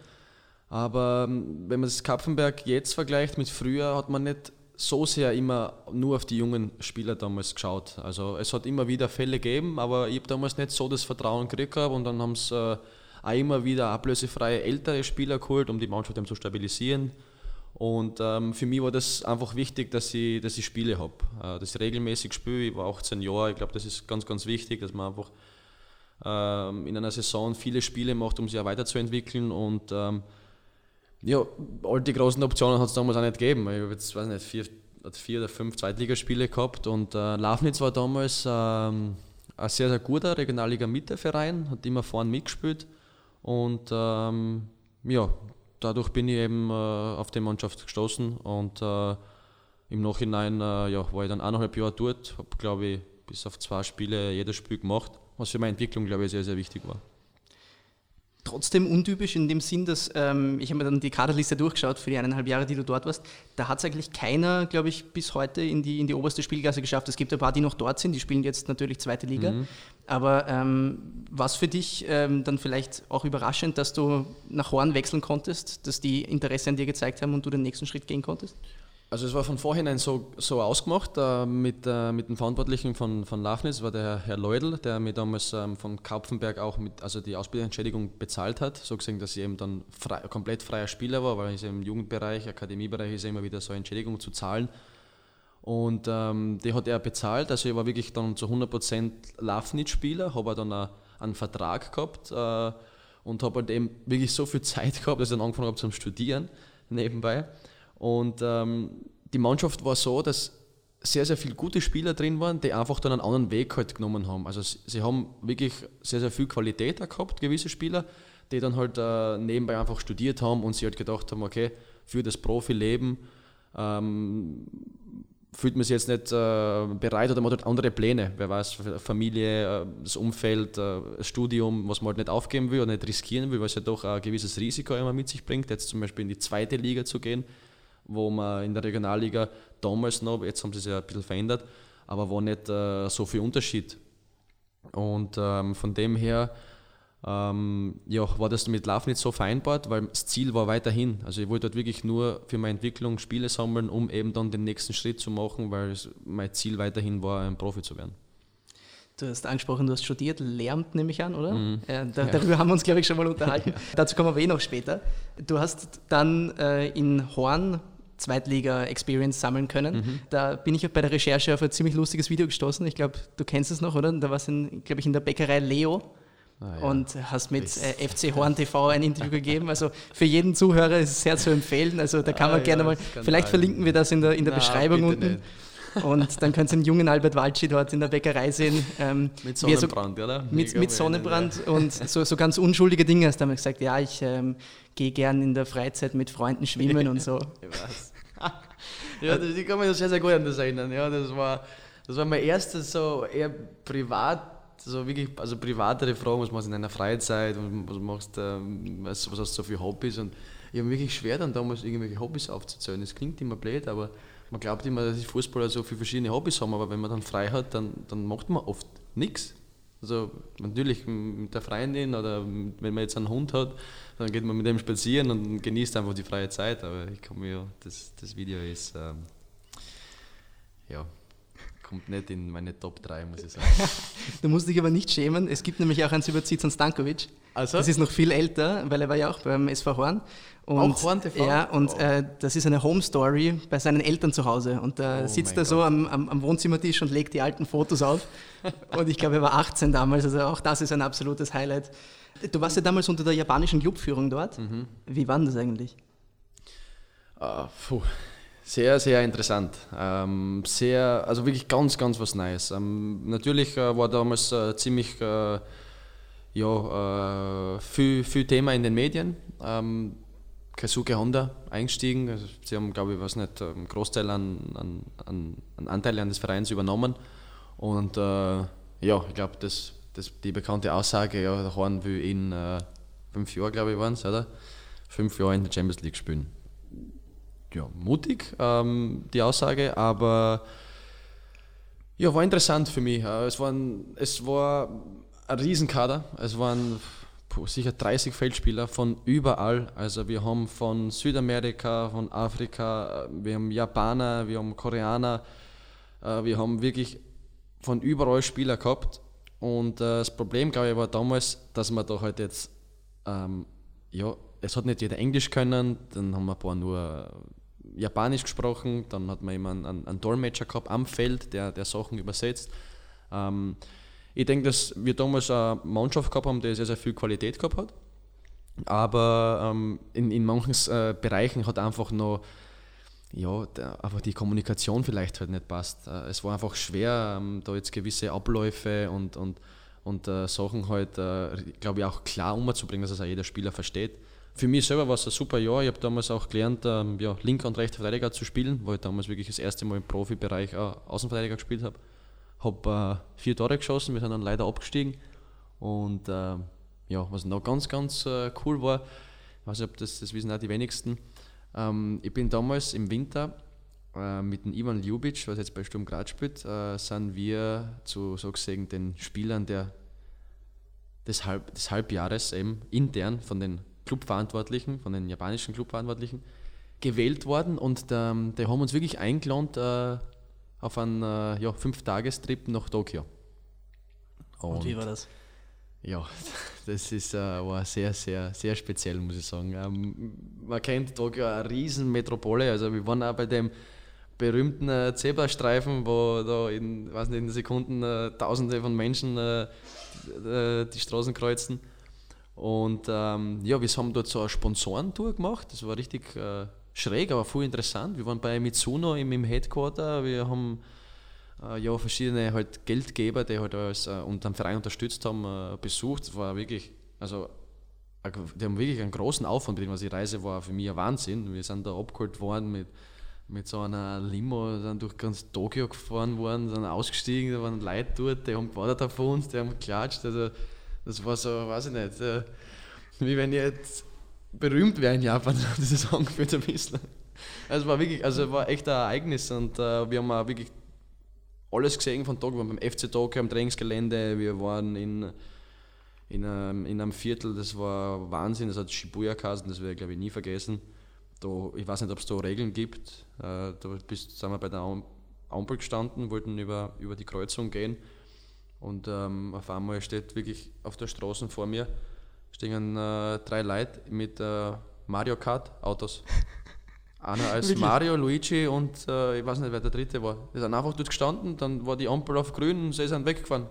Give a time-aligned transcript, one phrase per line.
[0.71, 5.35] Aber ähm, wenn man das Kapfenberg jetzt vergleicht mit früher, hat man nicht so sehr
[5.35, 7.99] immer nur auf die jungen Spieler damals geschaut.
[7.99, 11.49] Also es hat immer wieder Fälle gegeben, aber ich habe damals nicht so das Vertrauen
[11.49, 12.79] gekriegt und dann haben es äh,
[13.23, 17.11] auch immer wieder ablösefreie ältere Spieler geholt, um die Mannschaft zu stabilisieren.
[17.75, 21.59] Und ähm, für mich war das einfach wichtig, dass ich, dass ich Spiele habe, äh,
[21.59, 22.65] dass ich regelmäßig spiele.
[22.65, 25.31] Ich war 18 Jahre, ich glaube, das ist ganz, ganz wichtig, dass man einfach
[26.25, 29.51] ähm, in einer Saison viele Spiele macht, um sich auch weiterzuentwickeln.
[29.51, 30.23] Und ähm,
[31.23, 31.45] ja,
[31.83, 33.63] all die großen Optionen hat es damals auch nicht gegeben.
[33.71, 34.67] Ich habe jetzt, weiß nicht, vier,
[35.13, 39.17] vier oder fünf Zweitligaspiele gehabt und äh, Lafnitz war damals ähm,
[39.57, 42.87] ein sehr, sehr guter Regionalliga-Mitte-Verein, hat immer vorne mitgespielt.
[43.43, 44.69] Und ähm,
[45.05, 45.33] ja,
[45.81, 49.17] dadurch bin ich eben äh, auf die Mannschaft gestoßen und äh,
[49.91, 53.59] im Nachhinein äh, ja, war ich dann eineinhalb Jahre dort, habe glaube ich bis auf
[53.59, 57.01] zwei Spiele jedes Spiel gemacht, was für meine Entwicklung glaube ich sehr, sehr wichtig war
[58.45, 62.11] trotzdem untypisch in dem Sinn, dass ähm, ich habe mir dann die Kaderliste durchgeschaut für
[62.11, 63.23] die eineinhalb Jahre, die du dort warst.
[63.57, 66.81] Da hat es eigentlich keiner, glaube ich, bis heute in die, in die oberste Spielklasse
[66.81, 67.09] geschafft.
[67.09, 69.53] Es gibt ein paar, die noch dort sind, die spielen jetzt natürlich zweite Liga.
[69.53, 69.69] Mhm.
[70.07, 70.99] Aber ähm,
[71.31, 76.01] was für dich ähm, dann vielleicht auch überraschend, dass du nach Horn wechseln konntest, dass
[76.01, 78.57] die Interesse an dir gezeigt haben und du den nächsten Schritt gehen konntest?
[79.13, 83.25] Also es war von vornherein so, so ausgemacht äh, mit, äh, mit dem Verantwortlichen von,
[83.25, 87.21] von Lafnitz, war der Herr Leudl, der mir damals ähm, von Kapfenberg auch mit, also
[87.21, 91.37] die Ausbildungsentschädigung bezahlt hat, so gesehen, dass ich eben dann frei, komplett freier Spieler war,
[91.39, 94.69] weil ich im Jugendbereich, Akademiebereich ist immer wieder so eine Entschädigung zu zahlen.
[95.63, 100.55] Und ähm, die hat er bezahlt, also ich war wirklich dann zu 100% Lafnitz-Spieler, habe
[100.55, 102.79] dann auch einen Vertrag gehabt äh,
[103.25, 105.91] und habe halt eben wirklich so viel Zeit gehabt, dass ich dann angefangen habe zum
[105.91, 106.49] Studieren
[106.91, 107.49] nebenbei.
[108.01, 108.93] Und ähm,
[109.33, 110.53] die Mannschaft war so, dass
[111.03, 114.27] sehr, sehr viele gute Spieler drin waren, die einfach dann einen anderen Weg halt genommen
[114.27, 114.47] haben.
[114.47, 118.07] Also sie haben wirklich sehr, sehr viel Qualität gehabt, gewisse Spieler,
[118.53, 121.73] die dann halt äh, nebenbei einfach studiert haben und sie halt gedacht haben, okay,
[122.07, 123.19] für das Profileben
[123.77, 124.67] ähm,
[125.53, 128.33] fühlt man sich jetzt nicht äh, bereit oder man hat halt andere Pläne.
[128.39, 132.81] Wer weiß, Familie, äh, das Umfeld, äh, das Studium, was man halt nicht aufgeben will
[132.81, 135.69] oder nicht riskieren will, weil es ja doch ein gewisses Risiko immer mit sich bringt,
[135.69, 137.45] jetzt zum Beispiel in die zweite Liga zu gehen
[138.11, 139.49] wo man in der Regionalliga
[139.81, 141.65] damals noch, jetzt haben sie es ja ein bisschen verändert,
[142.07, 143.97] aber war nicht äh, so viel Unterschied.
[144.93, 146.51] Und ähm, von dem her
[147.27, 151.21] ähm, ja, war das mit Lauf nicht so vereinbart, weil das Ziel war weiterhin.
[151.25, 154.65] Also ich wollte dort wirklich nur für meine Entwicklung Spiele sammeln, um eben dann den
[154.65, 158.15] nächsten Schritt zu machen, weil mein Ziel weiterhin war, ein Profi zu werden.
[159.19, 161.53] Du hast angesprochen, du hast studiert, Lehramt nehme ich an, oder?
[161.53, 161.83] Mhm.
[161.87, 162.33] Äh, da, ja.
[162.33, 163.75] Darüber haben wir uns, glaube ich, schon mal unterhalten.
[163.95, 165.03] Dazu kommen wir eh noch später.
[165.47, 167.81] Du hast dann äh, in Horn
[168.21, 169.97] Zweitliga-Experience sammeln können.
[169.97, 170.21] Mhm.
[170.31, 172.87] Da bin ich bei der Recherche auf ein ziemlich lustiges Video gestoßen.
[172.87, 174.13] Ich glaube, du kennst es noch, oder?
[174.13, 176.03] Da warst du, glaube ich, in der Bäckerei Leo.
[176.61, 176.87] Ah, ja.
[176.87, 179.69] Und hast mit äh, FC Horn TV ein Interview gegeben.
[179.69, 181.99] Also für jeden Zuhörer ist es sehr zu empfehlen.
[181.99, 184.45] Also da kann man ah, gerne ja, mal, vielleicht verlinken wir das in der, in
[184.45, 185.33] der Na, Beschreibung unten.
[185.33, 185.43] Nicht.
[186.05, 188.85] Und dann könnt ihr den jungen Albert Walci dort in der Bäckerei sehen.
[188.99, 190.45] Ähm, mit Sonnenbrand, so, oder?
[190.51, 193.27] Mit, mit Sonnenbrand und so, so ganz unschuldige Dinge.
[193.27, 194.57] Hast du damals gesagt, ja, ich ähm,
[194.95, 197.39] gehe gern in der Freizeit mit Freunden schwimmen und so.
[197.63, 198.10] ich weiß.
[199.21, 200.91] Ja, das, ich kann mich sehr, sehr gut an das erinnern.
[200.93, 201.65] Ja, das, war,
[202.07, 203.51] das war mein erstes so eher
[203.85, 204.43] privat,
[204.79, 207.57] so wirklich, also privatere Fragen, was machst du in deiner Freizeit
[207.87, 210.33] was machst ähm, was, was hast du so für Hobbys und
[210.73, 213.01] ich habe wirklich schwer dann damals irgendwelche Hobbys aufzuzählen.
[213.01, 214.11] Das klingt immer blöd, aber
[214.51, 217.23] man glaubt immer, dass die Fußballer so viele verschiedene Hobbys haben, aber wenn man dann
[217.23, 219.55] frei hat, dann, dann macht man oft nichts.
[220.03, 223.75] Also natürlich mit der Freundin oder wenn man jetzt einen Hund hat,
[224.17, 226.83] dann geht man mit dem spazieren und genießt einfach die freie Zeit.
[226.85, 229.25] Aber ich komme mir, das, das Video ist, ähm,
[230.89, 231.05] ja,
[231.91, 233.67] kommt nicht in meine Top 3, muss ich sagen.
[234.43, 235.49] du musst dich aber nicht schämen.
[235.49, 237.29] Es gibt nämlich auch eins über Zizan Stankovic.
[237.53, 237.79] Also?
[237.79, 240.21] Das ist noch viel älter, weil er war ja auch beim SV Horn.
[240.67, 241.45] Und, auch Horn TV?
[241.45, 241.99] Ja, und oh.
[241.99, 244.81] äh, das ist eine Home Story bei seinen Eltern zu Hause.
[244.81, 248.03] Und da oh sitzt er so am, am, am, Wohnzimmertisch und legt die alten Fotos
[248.03, 248.25] auf.
[248.97, 251.91] und ich glaube, er war 18 damals, also auch das ist ein absolutes Highlight.
[252.53, 254.59] Du warst ja damals unter der japanischen Clubführung dort.
[254.59, 254.87] Mhm.
[255.07, 255.97] Wie war denn das eigentlich?
[257.41, 258.03] Uh, puh.
[258.71, 259.77] Sehr, sehr interessant.
[259.99, 262.71] Ähm, sehr, also wirklich ganz, ganz was Neues.
[262.71, 265.59] Ähm, natürlich äh, war damals äh, ziemlich äh,
[266.55, 269.35] ja, äh, viel, viel Thema in den Medien.
[269.61, 270.15] Ähm,
[270.77, 272.29] Kazuke Honda eingestiegen.
[272.29, 276.29] Also sie haben, glaube ich, was nicht, einen Großteil an, an, an, an Anteile an
[276.29, 277.17] des Vereins übernommen.
[277.77, 282.53] Und äh, ja, ich glaube, das, das, die bekannte Aussage, ja, der Horn will in
[282.53, 282.79] äh,
[283.33, 284.47] fünf Jahren, glaube ich, waren es, oder?
[285.09, 286.60] Fünf Jahre in der Champions League spielen
[287.73, 290.63] ja, mutig, ähm, die Aussage, aber
[292.21, 293.25] ja, war interessant für mich.
[293.25, 294.91] Äh, es, waren, es war
[295.47, 296.25] ein Riesenkader.
[296.37, 297.01] Es waren
[297.65, 299.91] sicher 30 Feldspieler von überall.
[299.95, 305.43] Also wir haben von Südamerika, von Afrika, äh, wir haben Japaner, wir haben Koreaner,
[306.21, 307.19] äh, wir haben wirklich
[307.81, 309.23] von überall Spieler gehabt.
[309.59, 312.71] Und das Problem, glaube ich, war damals, dass man da halt jetzt,
[313.25, 313.65] ähm,
[314.11, 317.31] ja, es hat nicht jeder Englisch können, dann haben wir ein paar nur
[318.01, 322.19] Japanisch gesprochen, dann hat man immer einen, einen Dolmetscher gehabt am Feld, der, der Sachen
[322.19, 322.71] übersetzt.
[323.31, 323.77] Ähm,
[324.35, 327.77] ich denke, dass wir damals eine Mannschaft gehabt haben, die sehr, sehr viel Qualität gehabt
[327.77, 327.93] hat.
[328.87, 332.41] Aber ähm, in, in manchen äh, Bereichen hat einfach noch
[333.33, 336.09] ja, der, einfach die Kommunikation vielleicht halt nicht passt.
[336.09, 339.61] Äh, es war einfach schwer, ähm, da jetzt gewisse Abläufe und, und,
[340.05, 343.73] und äh, Sachen halt, äh, glaube ich, auch klar umzubringen, dass es auch jeder Spieler
[343.73, 344.13] versteht
[344.55, 345.83] für mich selber war es ein super Jahr.
[345.83, 349.01] Ich habe damals auch gelernt, ähm, ja, linker und rechter Verteidiger zu spielen, weil ich
[349.01, 351.99] damals wirklich das erste Mal im Profibereich äh, Außenverteidiger gespielt habe.
[352.59, 355.17] Habe äh, vier Tore geschossen, wir sind dann leider abgestiegen.
[355.79, 356.57] Und äh,
[357.09, 359.03] ja, was noch ganz, ganz äh, cool war,
[359.61, 361.19] ich weiß nicht, ob das, das wissen auch die wenigsten,
[361.75, 363.57] ähm, ich bin damals im Winter
[364.15, 368.37] äh, mit dem Ivan Ljubic, was jetzt bei Sturm Graz spielt, äh, sind wir zu
[368.37, 369.93] so gesehen den Spielern der,
[371.27, 373.81] des, Halb, des Halbjahres eben intern von den
[374.11, 376.43] Clubverantwortlichen, von den japanischen Clubverantwortlichen,
[377.01, 380.19] gewählt worden und ähm, die haben uns wirklich eingeladen äh,
[380.81, 383.25] auf einen äh, ja, Fünf-Tagestrip nach Tokio.
[384.59, 385.29] Und, und, wie war das?
[386.03, 386.27] Ja,
[386.87, 389.75] das ist, äh, war sehr, sehr, sehr speziell, muss ich sagen.
[389.75, 390.33] Ähm,
[390.67, 393.71] man kennt Tokio eine riesen Metropole, also wir waren auch bei dem
[394.37, 399.63] berühmten äh, Zebrastreifen, wo da in, weiß nicht, in Sekunden äh, Tausende von Menschen äh,
[399.63, 401.79] äh, die Straßen kreuzen.
[402.61, 405.69] Und ähm, ja, wir haben dort so eine Sponsorentour gemacht.
[405.73, 408.19] Das war richtig äh, schräg, aber voll interessant.
[408.19, 410.23] Wir waren bei Mitsuno im, im Headquarter.
[410.23, 410.79] Wir haben
[411.63, 415.79] äh, ja verschiedene halt Geldgeber, die halt als, äh, und den Verein unterstützt haben, äh,
[415.81, 416.29] besucht.
[416.29, 417.49] Das war wirklich, also
[418.55, 419.93] die haben wirklich einen großen Aufwand betrieben.
[419.93, 421.55] Also die Reise war für mich ein Wahnsinn.
[421.55, 422.89] Wir sind da abgeholt worden mit,
[423.49, 428.13] mit so einer Limo, sind durch ganz Tokio gefahren worden, sind ausgestiegen, da waren Leute
[428.17, 430.23] dort, die haben gewartet auf uns, die haben geklatscht.
[430.27, 430.51] Also
[431.05, 432.43] das war so, weiß ich nicht, äh,
[433.21, 434.05] wie wenn ich jetzt
[434.53, 437.01] berühmt wäre in Japan, das ist angefühlt ein bisschen.
[437.69, 440.69] Also war wirklich, also war echt ein Ereignis und äh, wir haben auch wirklich
[441.71, 442.59] alles gesehen von Tokio.
[442.59, 445.33] Wir waren beim FC Tokio am Trainingsgelände, wir waren in,
[446.29, 449.99] in, einem, in einem Viertel, das war Wahnsinn, das hat Shibuya geheißen, das werde ich
[449.99, 450.81] glaube ich nie vergessen.
[451.41, 453.25] Da, ich weiß nicht, ob es da Regeln gibt.
[453.39, 455.03] Äh, da bist, sind wir bei der
[455.49, 457.97] Ampel gestanden, wollten über, über die Kreuzung gehen
[458.81, 461.87] und ähm, auf einmal steht wirklich auf der Straße vor mir
[462.53, 464.73] stehen äh, drei Leute mit äh,
[465.07, 466.23] Mario Kart Autos.
[467.23, 470.37] Einer als Mario, Luigi und äh, ich weiß nicht, wer der dritte war.
[470.55, 473.67] Die sind einfach dort gestanden, dann war die Ampel auf grün und sie sind weggefahren.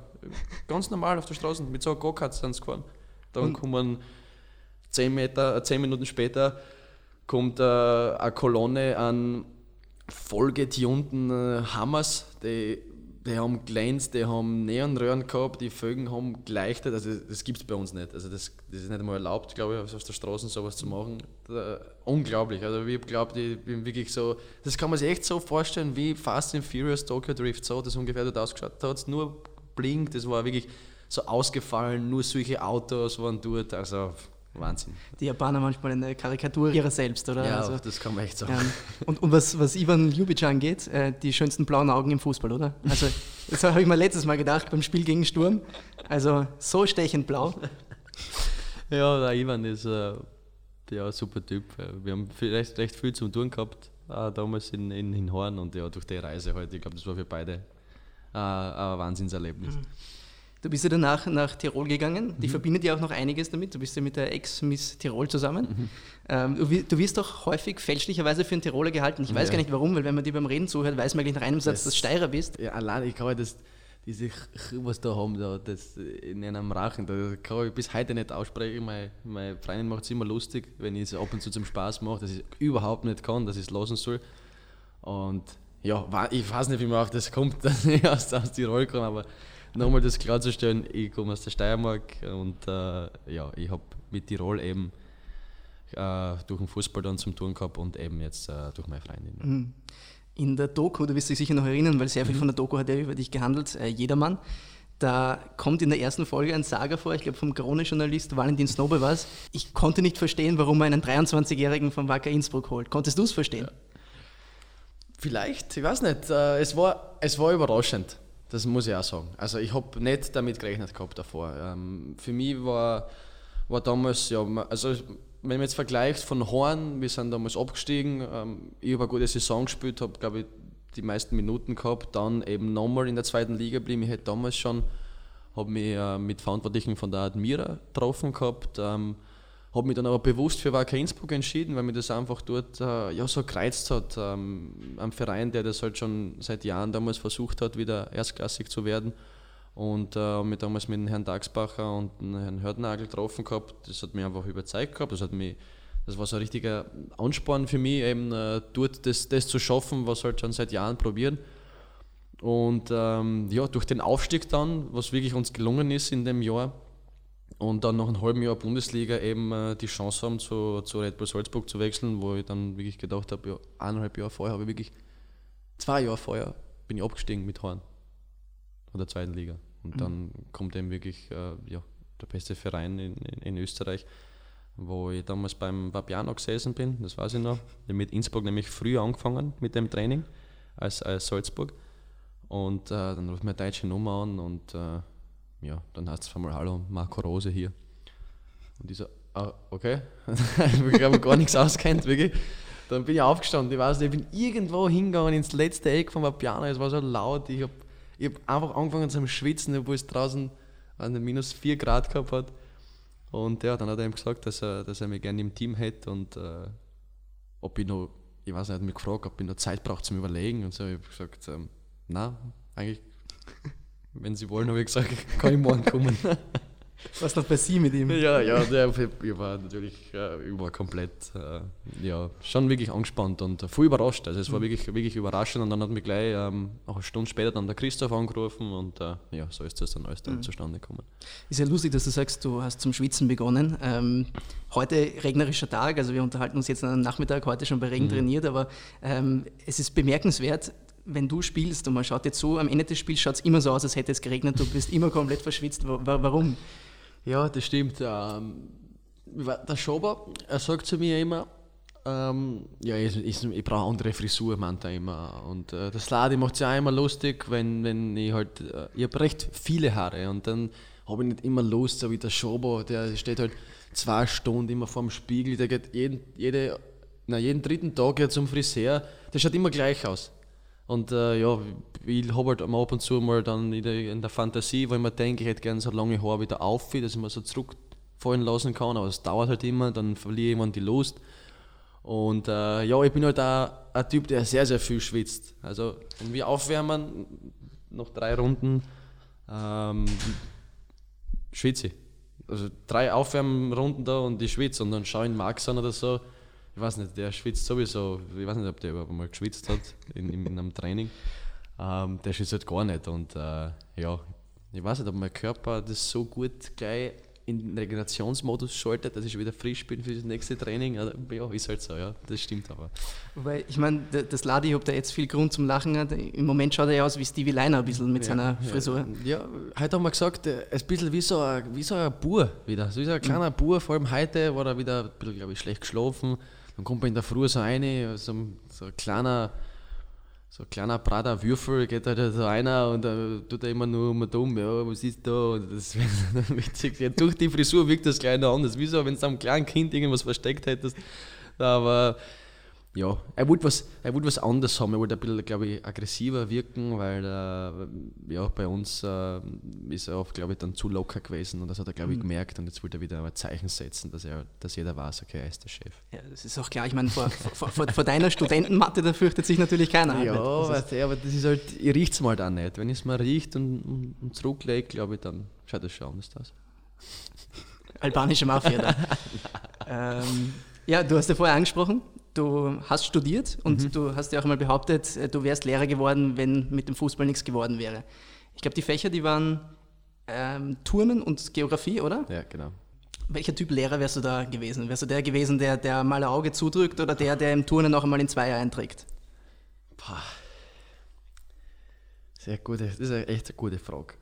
[0.67, 2.83] Ganz normal auf der Straße, mit so einem Go-Kart sind sie gefahren.
[3.33, 3.53] Dann und?
[3.53, 3.97] kommen
[4.91, 6.59] zehn, Meter, äh, zehn Minuten später
[7.25, 9.45] kommt äh, eine Kolonne an
[10.07, 12.79] vollgetunten äh, Hammers, die
[13.25, 16.93] die haben glänzt, die haben Neonröhren gehabt, die Vögel haben geleuchtet.
[16.93, 18.13] Also das gibt es bei uns nicht.
[18.13, 21.17] Also das, das ist nicht einmal erlaubt, glaube ich, auf der Straße sowas zu machen.
[21.47, 22.63] Da, unglaublich.
[22.63, 26.15] Also ich glaube, ich bin wirklich so, das kann man sich echt so vorstellen, wie
[26.15, 28.81] Fast and Furious Tokyo Drift, so das ungefähr dort ausgeschaut.
[28.81, 29.43] Hat nur
[29.75, 30.67] blinkt, das war wirklich
[31.09, 33.73] so ausgefallen, nur solche Autos waren dort.
[33.73, 34.13] Also
[34.59, 34.93] Wahnsinn.
[35.19, 37.45] Die Japaner manchmal eine Karikatur ihrer selbst, oder?
[37.45, 38.53] Ja, also, das kann man echt sagen.
[38.53, 38.71] Ähm,
[39.05, 42.73] und, und was, was Ivan Ljubic angeht, äh, die schönsten blauen Augen im Fußball, oder?
[42.87, 43.07] Also,
[43.49, 45.61] das habe ich mir letztes Mal gedacht beim Spiel gegen Sturm.
[46.07, 47.53] Also, so stechend blau.
[48.89, 50.13] ja, der Ivan ist äh,
[50.91, 51.65] ja, ein super Typ.
[52.03, 55.75] Wir haben recht, recht viel zu tun gehabt, äh, damals in, in, in Horn und
[55.75, 56.59] ja, durch die Reise heute.
[56.59, 57.53] Halt, ich glaube, das war für beide
[58.33, 59.75] äh, ein Wahnsinnserlebnis.
[59.75, 59.81] Mhm.
[60.61, 62.35] Du bist ja danach nach Tirol gegangen.
[62.37, 62.51] Die mhm.
[62.51, 63.73] verbindet ja auch noch einiges damit.
[63.73, 65.67] Du bist ja mit der Ex-Miss Tirol zusammen.
[65.69, 65.89] Mhm.
[66.27, 69.23] Ähm, du, wirst doch häufig fälschlicherweise für einen Tiroler gehalten.
[69.23, 69.53] Ich weiß ja.
[69.53, 71.61] gar nicht warum, weil wenn man dir beim Reden zuhört, weiß man gleich nach einem
[71.61, 72.59] Satz, das, dass du Steirer bist.
[72.59, 73.55] Ja, allein, ich kann das,
[74.05, 74.29] diese
[74.73, 78.83] was da haben, da, das in einem Rachen, da kann ich bis heute nicht aussprechen.
[78.83, 82.01] Meine, meine Freundin macht es immer lustig, wenn ich es ab und zu zum Spaß
[82.01, 84.19] mache, dass ich überhaupt nicht kann, dass ich es lassen soll.
[85.01, 85.43] Und
[85.83, 89.05] ja, ich weiß nicht, wie man auch das kommt, dass ich aus, aus Tirol komme,
[89.05, 89.25] aber
[89.75, 94.59] nochmal das klarzustellen, ich komme aus der Steiermark und äh, ja, ich habe mit Tirol
[94.59, 94.91] eben
[95.93, 99.33] äh, durch den Fußball dann zum Tun gehabt und eben jetzt äh, durch meine Freundin.
[99.41, 99.73] Mhm.
[100.35, 102.39] In der Doku, du wirst dich sicher noch erinnern, weil sehr viel mhm.
[102.39, 104.37] von der Doku hat ja über dich gehandelt, äh, Jedermann.
[104.99, 108.99] Da kommt in der ersten Folge ein Saga vor, ich glaube vom Krone-Journalist Valentin Snobe
[108.99, 109.27] war es.
[109.53, 112.89] Ich konnte nicht verstehen, warum man einen 23-Jährigen vom Wacker Innsbruck holt.
[112.89, 113.65] Konntest du es verstehen?
[113.65, 113.71] Ja.
[115.17, 116.29] Vielleicht, ich weiß nicht.
[116.29, 118.17] Äh, es war, es war überraschend.
[118.49, 119.29] Das muss ich auch sagen.
[119.37, 121.53] Also ich habe nicht damit gerechnet gehabt davor.
[121.55, 123.07] Ähm, für mich war,
[123.67, 124.95] war damals, ja, also
[125.41, 129.27] wenn man jetzt vergleicht von Horn, wir sind damals abgestiegen, ähm, ich habe eine gute
[129.27, 130.45] Saison gespielt, habe glaube ich
[130.95, 134.01] die meisten Minuten gehabt, dann eben nochmal in der zweiten Liga geblieben.
[134.01, 134.83] Ich hätte damals schon,
[135.55, 139.15] habe mich äh, mit Verantwortlichen von der Admira getroffen gehabt, ähm,
[139.73, 143.11] habe mich dann aber bewusst für Wacker Innsbruck entschieden, weil mir das einfach dort äh,
[143.11, 144.15] ja, so gereizt hat.
[144.17, 148.83] Ähm, ein Verein, der das halt schon seit Jahren damals versucht hat, wieder erstklassig zu
[148.83, 149.13] werden.
[149.75, 153.87] Und äh, mich damals mit dem Herrn Dagsbacher und dem Herrn Hördnagel getroffen gehabt.
[153.87, 155.11] Das hat mich einfach überzeugt gehabt.
[155.11, 155.55] Das, hat mich,
[156.07, 156.85] das war so ein richtiger
[157.17, 160.97] Ansporn für mich, eben äh, dort das, das zu schaffen, was halt schon seit Jahren
[160.97, 161.37] probieren.
[162.41, 166.73] Und ähm, ja, durch den Aufstieg dann, was wirklich uns gelungen ist in dem Jahr,
[167.59, 171.17] und dann nach einem halben Jahr Bundesliga eben äh, die Chance haben, zu, zu Red
[171.17, 174.63] Bull Salzburg zu wechseln, wo ich dann wirklich gedacht habe, ja, eineinhalb Jahre vorher habe
[174.63, 174.91] ich wirklich,
[175.77, 176.55] zwei Jahre vorher
[176.87, 177.81] bin ich abgestiegen mit Horn
[178.91, 179.57] von der zweiten Liga.
[179.83, 179.99] Und mhm.
[179.99, 181.83] dann kommt eben wirklich äh, ja,
[182.21, 184.05] der beste Verein in, in, in, Österreich,
[184.77, 187.59] wo ich damals beim Vapiano gesessen bin, das weiß ich noch.
[187.87, 190.23] Mit Innsbruck nämlich früh angefangen mit dem Training
[190.77, 191.73] als, als Salzburg.
[192.47, 195.01] Und äh, dann ruft mir eine deutsche Nummer an und äh,
[195.61, 197.71] ja, dann heißt es einmal Hallo, Marco Rose hier.
[198.81, 200.01] Und ich so, ah, okay,
[200.93, 202.31] ich habe gar nichts auskennt, wirklich.
[202.87, 206.37] Dann bin ich aufgestanden, ich weiß nicht, ich bin irgendwo hingegangen ins letzte Eck vom
[206.37, 207.73] Piano, es war so laut, ich habe
[208.17, 210.49] ich hab einfach angefangen zu schwitzen, obwohl es draußen
[210.97, 212.51] eine minus 4 Grad gehabt hat.
[213.31, 215.75] Und ja, dann hat er ihm gesagt, dass er, dass er mich gerne im Team
[215.75, 216.67] hätte und äh,
[217.61, 218.09] ob ich noch,
[218.43, 220.85] ich weiß nicht, hat mich gefragt, ob ich noch Zeit brauche zum Überlegen und so.
[220.85, 221.69] Ich habe gesagt, ähm,
[222.07, 222.35] nein,
[222.75, 222.99] eigentlich
[224.13, 226.17] wenn Sie wollen, habe ich gesagt, kann ich morgen kommen.
[227.21, 228.09] Was noch bei Sie mit ihm?
[228.11, 231.61] Ja, ja, der, ich war natürlich äh, ich war komplett, äh,
[232.05, 234.27] ja, schon wirklich angespannt und voll überrascht.
[234.27, 234.63] Also es war mhm.
[234.63, 237.75] wirklich, wirklich überraschend und dann hat mich gleich ähm, auch eine Stunde später dann der
[237.75, 240.43] Christoph angerufen und äh, ja, so ist das dann alles dann mhm.
[240.43, 241.03] zustande gekommen.
[241.49, 243.77] Ist ja lustig, dass du sagst, du hast zum Schwitzen begonnen.
[243.81, 244.25] Ähm,
[244.75, 248.09] heute regnerischer Tag, also wir unterhalten uns jetzt am Nachmittag, heute schon bei Regen mhm.
[248.09, 248.67] trainiert, aber
[249.01, 250.73] ähm, es ist bemerkenswert,
[251.13, 253.61] wenn du spielst und man schaut jetzt so, am Ende des Spiels schaut es immer
[253.61, 255.81] so aus, als hätte es geregnet, du bist immer komplett verschwitzt.
[255.85, 256.55] Warum?
[257.25, 257.95] Ja, das stimmt.
[257.99, 258.69] Ähm,
[259.25, 261.47] der Schober, er sagt zu mir immer,
[262.05, 265.43] ähm, ja, ich, ich, ich brauche andere Frisur, meint er immer.
[265.47, 269.03] Und äh, das Ladi macht es ja immer lustig, wenn, wenn ich halt, äh, ich
[269.03, 270.69] habe recht viele Haare und dann
[271.07, 273.51] habe ich nicht immer Lust, so wie der Schober, der steht halt
[273.93, 276.79] zwei Stunden immer vorm Spiegel, der geht jeden, jede,
[277.27, 280.31] na, jeden dritten Tag zum Friseur, der schaut immer gleich aus.
[280.89, 281.59] Und äh, ja,
[282.03, 284.99] ich habe halt ab und zu mal dann in der, in der Fantasie, wo ich
[284.99, 288.41] mir denke, ich hätte gerne so lange Haare wieder auf, dass ich mir so zurückfallen
[288.41, 291.21] lassen kann, aber es dauert halt immer, dann verliere ich irgendwann die Lust.
[292.01, 295.53] Und äh, ja, ich bin halt auch ein Typ, der sehr, sehr viel schwitzt.
[295.61, 297.27] Also, wenn wir aufwärmen,
[297.91, 298.81] noch drei Runden,
[299.47, 300.05] ähm,
[301.51, 301.93] schwitze ich.
[302.47, 306.19] Also drei Aufwärmrunden da und ich schwitze und dann schaue ich Max an oder so
[306.75, 309.79] ich weiß nicht, der schwitzt sowieso, ich weiß nicht, ob der überhaupt mal geschwitzt hat
[310.15, 311.09] in, in, in einem Training.
[311.77, 314.19] Ähm, der schwitzt halt gar nicht und äh, ja,
[314.71, 317.13] ich weiß nicht, ob mein Körper das so gut gleich
[317.49, 320.99] in den Regenerationsmodus schaltet, dass ich schon wieder frisch bin für das nächste Training.
[320.99, 322.91] Also, ja, ist halt so, ja, das stimmt aber.
[323.33, 326.75] Wobei, ich meine, das Ladi, ob da jetzt viel Grund zum Lachen hat, im Moment
[326.75, 329.03] schaut er ja aus wie Stevie Leiner ein bisschen mit ja, seiner Frisur.
[329.23, 329.47] Ja,
[329.79, 332.51] heute haben wir gesagt, er ist ein bisschen wie so ein, wie so ein Bur
[332.67, 333.55] wieder, so wie so ein kleiner mhm.
[333.55, 336.37] Bur, vor allem heute war er wieder ein bisschen, glaube ich, schlecht geschlafen,
[336.79, 337.83] dann kommt man in der Früh so rein,
[338.15, 338.33] so,
[338.69, 339.51] so ein kleiner
[340.49, 344.11] so ein kleiner Prater Würfel geht halt so einer und da tut er immer nur
[344.11, 345.51] immer dumm, ja, was ist da?
[345.51, 345.95] Und das
[346.33, 346.97] wäre witzig.
[347.01, 348.77] Ja, durch die Frisur wirkt das noch anders.
[348.77, 350.95] Wieso, wenn du einem kleinen Kind irgendwas versteckt hättest.
[351.57, 352.15] Aber
[352.99, 354.93] ja, er wollte was, er wollte was anderes haben.
[354.93, 359.39] Er wollte ein bisschen, glaube ich, aggressiver wirken, weil äh, ja, bei uns äh,
[359.89, 362.17] ist er oft, glaube ich, dann zu locker gewesen und das hat er, glaube ich,
[362.17, 362.23] mhm.
[362.23, 365.39] gemerkt und jetzt wollte er wieder ein Zeichen setzen, dass, er, dass jeder weiß, okay,
[365.39, 365.93] er ist der Chef.
[366.11, 366.87] Ja, das ist auch klar.
[366.87, 370.21] Ich meine, vor, vor, vor, vor deiner Studentenmatte, da fürchtet sich natürlich keiner.
[370.21, 372.77] Ja, das aber das ist halt, ich rieche es mal auch nicht.
[372.77, 376.09] Wenn ich es mal riecht und, und, und zurücklege, glaube ich, dann schaut das schon
[376.09, 376.53] anders aus.
[378.01, 378.95] Albanische Mafia da.
[380.21, 380.53] ähm,
[380.85, 382.01] ja, du hast ja vorher angesprochen,
[382.33, 383.91] du hast studiert und mhm.
[383.91, 387.25] du hast ja auch mal behauptet, äh, du wärst Lehrer geworden, wenn mit dem Fußball
[387.25, 388.03] nichts geworden wäre.
[388.55, 389.61] Ich glaube, die Fächer, die waren
[390.27, 392.25] ähm, Turnen und Geografie, oder?
[392.29, 392.71] Ja, genau.
[393.27, 394.89] Welcher Typ Lehrer wärst du da gewesen?
[394.89, 397.93] Wärst du der gewesen, der, der mal ein Auge zudrückt oder der, der im Turnen
[397.93, 399.05] auch einmal in Zweier einträgt?
[399.97, 400.21] Boah.
[402.39, 404.15] Sehr gute, das ist eine echt eine gute Frage.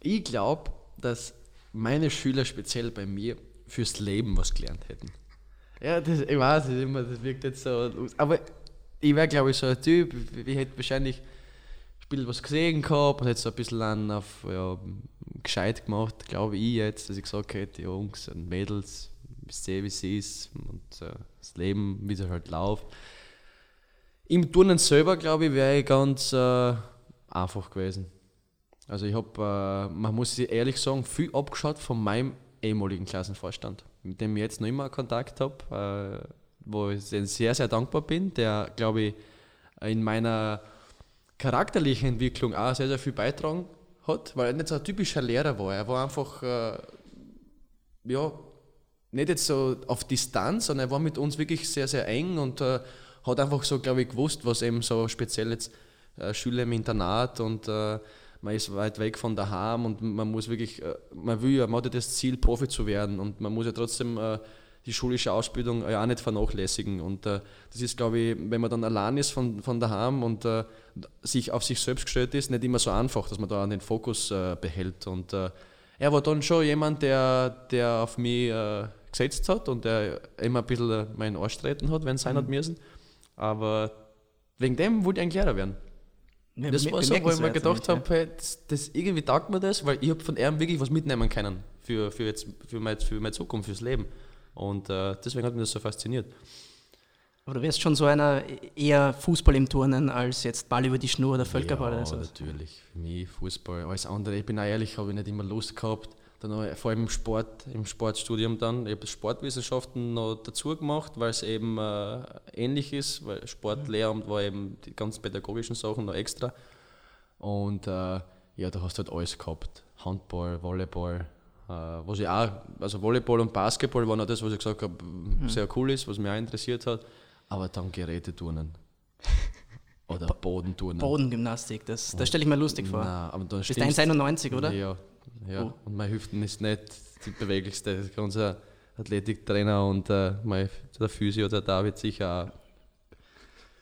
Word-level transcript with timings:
Ich 0.00 0.24
glaube, 0.24 0.70
dass 0.98 1.34
meine 1.72 2.10
Schüler 2.10 2.44
speziell 2.44 2.90
bei 2.90 3.06
mir 3.06 3.36
fürs 3.66 3.98
Leben 3.98 4.36
was 4.36 4.54
gelernt 4.54 4.88
hätten. 4.88 5.10
Ja, 5.80 6.00
das, 6.00 6.20
ich 6.20 6.38
weiß 6.38 6.68
es 6.68 6.82
immer, 6.82 7.02
das 7.02 7.22
wirkt 7.22 7.44
jetzt 7.44 7.62
so. 7.62 7.90
Aber 8.16 8.38
ich 9.00 9.14
wäre, 9.14 9.28
glaube 9.28 9.50
ich, 9.50 9.56
so 9.56 9.66
ein 9.66 9.80
Typ, 9.80 10.14
ich 10.46 10.56
hätte 10.56 10.76
wahrscheinlich 10.76 11.18
ein 11.18 12.08
bisschen 12.08 12.26
was 12.26 12.42
gesehen 12.42 12.82
gehabt 12.82 13.20
und 13.20 13.26
hätte 13.26 13.40
so 13.40 13.50
ein 13.50 13.54
bisschen 13.54 14.10
auf 14.10 14.44
ja, 14.48 14.78
gescheit 15.42 15.84
gemacht, 15.84 16.26
glaube 16.28 16.56
ich 16.56 16.74
jetzt, 16.74 17.10
dass 17.10 17.16
ich 17.16 17.22
gesagt 17.22 17.52
hätte, 17.54 17.82
Jungs 17.82 18.28
und 18.28 18.48
Mädels, 18.48 19.10
ich 19.46 19.56
sehe, 19.56 19.82
wie 19.82 19.88
es 19.88 20.02
ist 20.02 20.50
und 20.54 21.02
äh, 21.02 21.12
das 21.38 21.56
Leben, 21.56 22.00
wie 22.02 22.14
es 22.14 22.20
halt 22.22 22.48
läuft. 22.48 22.86
Im 24.28 24.50
Turnen 24.50 24.78
selber, 24.78 25.16
glaube 25.16 25.46
ich, 25.46 25.52
wäre 25.52 25.78
ich 25.78 25.86
ganz 25.86 26.32
äh, 26.32 26.74
einfach 27.28 27.70
gewesen. 27.70 28.06
Also 28.88 29.06
ich 29.06 29.14
habe, 29.14 29.88
äh, 29.90 29.94
man 29.94 30.14
muss 30.14 30.38
ehrlich 30.38 30.80
sagen, 30.80 31.04
viel 31.04 31.30
abgeschaut 31.34 31.78
von 31.78 32.02
meinem 32.02 32.32
ehemaligen 32.62 33.04
Klassenvorstand 33.04 33.84
mit 34.06 34.20
dem 34.20 34.36
ich 34.36 34.42
jetzt 34.42 34.60
noch 34.60 34.68
immer 34.68 34.88
Kontakt 34.88 35.40
habe, 35.40 36.22
äh, 36.24 36.34
wo 36.60 36.90
ich 36.90 37.04
sehr, 37.04 37.54
sehr 37.54 37.68
dankbar 37.68 38.02
bin, 38.02 38.32
der, 38.34 38.70
glaube 38.76 39.00
ich, 39.02 39.14
in 39.82 40.02
meiner 40.02 40.60
charakterlichen 41.38 42.08
Entwicklung 42.10 42.54
auch 42.54 42.74
sehr, 42.74 42.88
sehr 42.88 42.98
viel 42.98 43.12
beitragen 43.12 43.66
hat, 44.06 44.36
weil 44.36 44.48
er 44.48 44.52
nicht 44.52 44.68
so 44.68 44.76
ein 44.76 44.84
typischer 44.84 45.22
Lehrer 45.22 45.58
war. 45.58 45.74
Er 45.74 45.86
war 45.86 46.04
einfach, 46.04 46.42
äh, 46.42 46.78
ja, 48.04 48.32
nicht 49.12 49.28
jetzt 49.28 49.46
so 49.46 49.76
auf 49.86 50.04
Distanz, 50.04 50.66
sondern 50.66 50.88
er 50.88 50.90
war 50.90 50.98
mit 50.98 51.18
uns 51.18 51.38
wirklich 51.38 51.68
sehr, 51.68 51.88
sehr 51.88 52.06
eng 52.08 52.38
und 52.38 52.60
äh, 52.60 52.80
hat 53.24 53.40
einfach 53.40 53.62
so, 53.64 53.78
glaube 53.78 54.02
ich, 54.02 54.08
gewusst, 54.08 54.44
was 54.44 54.62
eben 54.62 54.82
so 54.82 55.08
speziell 55.08 55.50
jetzt 55.50 55.72
äh, 56.16 56.32
Schüler 56.32 56.62
im 56.62 56.72
Internat 56.72 57.40
und 57.40 57.68
äh, 57.68 57.98
man 58.46 58.54
ist 58.54 58.74
weit 58.74 59.00
weg 59.00 59.18
von 59.18 59.34
daheim 59.34 59.84
und 59.84 60.00
man 60.00 60.30
muss 60.30 60.48
wirklich, 60.48 60.80
äh, 60.80 60.94
man 61.12 61.42
will 61.42 61.50
ja, 61.50 61.66
man 61.66 61.78
hat 61.78 61.86
ja 61.86 61.90
das 61.90 62.14
Ziel, 62.14 62.36
Profi 62.36 62.68
zu 62.68 62.86
werden 62.86 63.18
und 63.18 63.40
man 63.40 63.52
muss 63.52 63.66
ja 63.66 63.72
trotzdem 63.72 64.16
äh, 64.18 64.38
die 64.86 64.92
schulische 64.92 65.32
Ausbildung 65.32 65.82
ja 65.90 66.00
auch 66.00 66.06
nicht 66.06 66.20
vernachlässigen. 66.20 67.00
Und 67.00 67.26
äh, 67.26 67.40
das 67.72 67.80
ist, 67.82 67.96
glaube 67.96 68.18
ich, 68.18 68.36
wenn 68.38 68.60
man 68.60 68.70
dann 68.70 68.84
allein 68.84 69.16
ist 69.16 69.30
von, 69.30 69.60
von 69.62 69.80
daheim 69.80 70.22
und 70.22 70.44
äh, 70.44 70.62
sich 71.22 71.50
auf 71.50 71.64
sich 71.64 71.80
selbst 71.80 72.04
gestellt 72.04 72.34
ist, 72.34 72.52
nicht 72.52 72.62
immer 72.62 72.78
so 72.78 72.92
einfach, 72.92 73.28
dass 73.28 73.40
man 73.40 73.48
da 73.48 73.66
den 73.66 73.80
Fokus 73.80 74.30
äh, 74.30 74.56
behält. 74.60 75.08
Und 75.08 75.32
äh, 75.32 75.50
er 75.98 76.12
war 76.12 76.20
dann 76.20 76.40
schon 76.40 76.64
jemand, 76.64 77.02
der, 77.02 77.50
der 77.50 78.02
auf 78.02 78.16
mich 78.16 78.52
gesetzt 79.10 79.48
hat 79.48 79.68
und 79.68 79.84
der 79.84 80.20
immer 80.40 80.60
ein 80.60 80.66
bisschen 80.66 81.06
meinen 81.16 81.36
Arsch 81.36 81.56
treten 81.56 81.90
hat, 81.90 82.04
wenn 82.04 82.14
es 82.14 82.22
sein 82.22 82.34
mhm. 82.34 82.38
hat 82.38 82.48
müssen. 82.48 82.76
Aber 83.34 83.90
wegen 84.58 84.76
dem 84.76 85.04
wollte 85.04 85.20
ich 85.20 85.26
ein 85.26 85.30
Lehrer 85.30 85.56
werden. 85.56 85.76
Ja, 86.56 86.70
das 86.70 86.90
war 86.90 87.02
so, 87.02 87.14
wo 87.22 87.30
ich 87.30 87.38
mir 87.38 87.50
gedacht 87.50 87.88
habe, 87.88 88.02
hey, 88.08 88.28
das, 88.34 88.66
das, 88.66 88.88
irgendwie 88.94 89.22
taugt 89.22 89.50
mir 89.50 89.60
das, 89.60 89.84
weil 89.84 89.98
ich 90.00 90.08
habe 90.08 90.20
von 90.20 90.36
ihm 90.36 90.58
wirklich 90.58 90.80
was 90.80 90.88
mitnehmen 90.88 91.28
können 91.28 91.62
für, 91.82 92.10
für, 92.10 92.24
jetzt, 92.24 92.46
für, 92.66 92.80
meine, 92.80 92.98
für 92.98 93.20
meine 93.20 93.32
Zukunft, 93.32 93.66
fürs 93.66 93.82
Leben. 93.82 94.06
Und 94.54 94.88
äh, 94.88 95.14
deswegen 95.22 95.46
hat 95.46 95.54
mich 95.54 95.62
das 95.62 95.72
so 95.72 95.80
fasziniert. 95.80 96.26
Aber 97.44 97.54
du 97.54 97.62
wärst 97.62 97.80
schon 97.80 97.94
so 97.94 98.06
einer 98.06 98.42
eher 98.74 99.12
Fußball 99.12 99.54
im 99.54 99.68
Turnen 99.68 100.08
als 100.08 100.42
jetzt 100.44 100.68
Ball 100.68 100.84
über 100.86 100.98
die 100.98 101.08
Schnur 101.08 101.34
oder 101.34 101.44
Völkerball 101.44 101.92
ja, 101.92 101.98
oder 101.98 102.06
so. 102.06 102.16
natürlich. 102.16 102.82
Für 102.92 102.98
mich 102.98 103.28
Fußball. 103.28 103.84
Alles 103.84 104.06
andere, 104.06 104.36
ich 104.36 104.44
bin 104.44 104.58
auch 104.58 104.64
ehrlich, 104.64 104.96
habe 104.98 105.10
ich 105.10 105.14
nicht 105.14 105.28
immer 105.28 105.44
Lust 105.44 105.76
gehabt. 105.76 106.08
Dann 106.40 106.76
vor 106.76 106.90
allem 106.90 107.04
im 107.04 107.08
Sport, 107.08 107.66
im 107.72 107.86
Sportstudium 107.86 108.58
dann. 108.58 108.86
Ich 108.86 108.92
habe 108.94 109.06
Sportwissenschaften 109.06 110.12
noch 110.12 110.36
dazu 110.36 110.76
gemacht, 110.76 111.12
weil 111.16 111.30
es 111.30 111.42
eben 111.42 111.78
äh, 111.78 112.22
ähnlich 112.52 112.92
ist, 112.92 113.24
weil 113.24 113.46
Sportlehramt 113.46 114.28
war 114.28 114.42
eben 114.42 114.76
die 114.84 114.94
ganz 114.94 115.18
pädagogischen 115.18 115.74
Sachen 115.74 116.04
noch 116.04 116.14
extra. 116.14 116.52
Und 117.38 117.86
äh, 117.86 117.90
ja, 117.90 118.70
da 118.70 118.82
hast 118.82 118.98
du 118.98 119.04
halt 119.04 119.12
alles 119.12 119.38
gehabt. 119.38 119.82
Handball, 120.04 120.62
Volleyball, 120.62 121.26
äh, 121.68 121.72
was 121.72 122.18
ich 122.18 122.28
auch, 122.28 122.50
also 122.80 123.00
Volleyball 123.00 123.40
und 123.40 123.52
Basketball 123.52 124.06
waren 124.06 124.20
auch 124.20 124.26
das, 124.26 124.42
was 124.42 124.52
ich 124.52 124.58
gesagt 124.58 124.82
habe, 124.82 125.02
mhm. 125.02 125.48
sehr 125.48 125.66
cool 125.76 125.90
ist, 125.90 126.06
was 126.06 126.18
mich 126.18 126.30
auch 126.30 126.36
interessiert 126.36 126.86
hat. 126.86 127.04
Aber 127.48 127.68
dann 127.68 127.90
Geräteturnen. 127.90 128.72
Oder 130.08 130.26
Bodenturnen. 130.26 130.98
Bodengymnastik, 130.98 131.84
das, 131.86 132.14
das 132.14 132.28
stelle 132.28 132.42
ich 132.42 132.48
mir 132.48 132.56
lustig 132.56 132.86
vor. 132.86 133.00
Nein, 133.00 133.30
aber 133.30 133.44
da 133.44 133.56
Bist 133.56 133.70
1,91, 133.72 134.56
oder? 134.56 134.70
Ja, 134.70 134.96
ja. 135.48 135.64
Oh. 135.64 135.74
und 135.84 135.96
meine 135.96 136.12
Hüften 136.12 136.42
ist 136.42 136.60
nicht 136.60 136.82
die 137.24 137.30
beweglichste. 137.30 138.10
Unser 138.16 138.60
Athletiktrainer 138.96 139.86
und 139.86 140.08
äh, 140.10 140.34
mein, 140.44 140.68
der 140.98 141.08
Physio, 141.08 141.48
der 141.48 141.60
David, 141.60 141.98
sicher 141.98 142.52
auch 142.52 142.66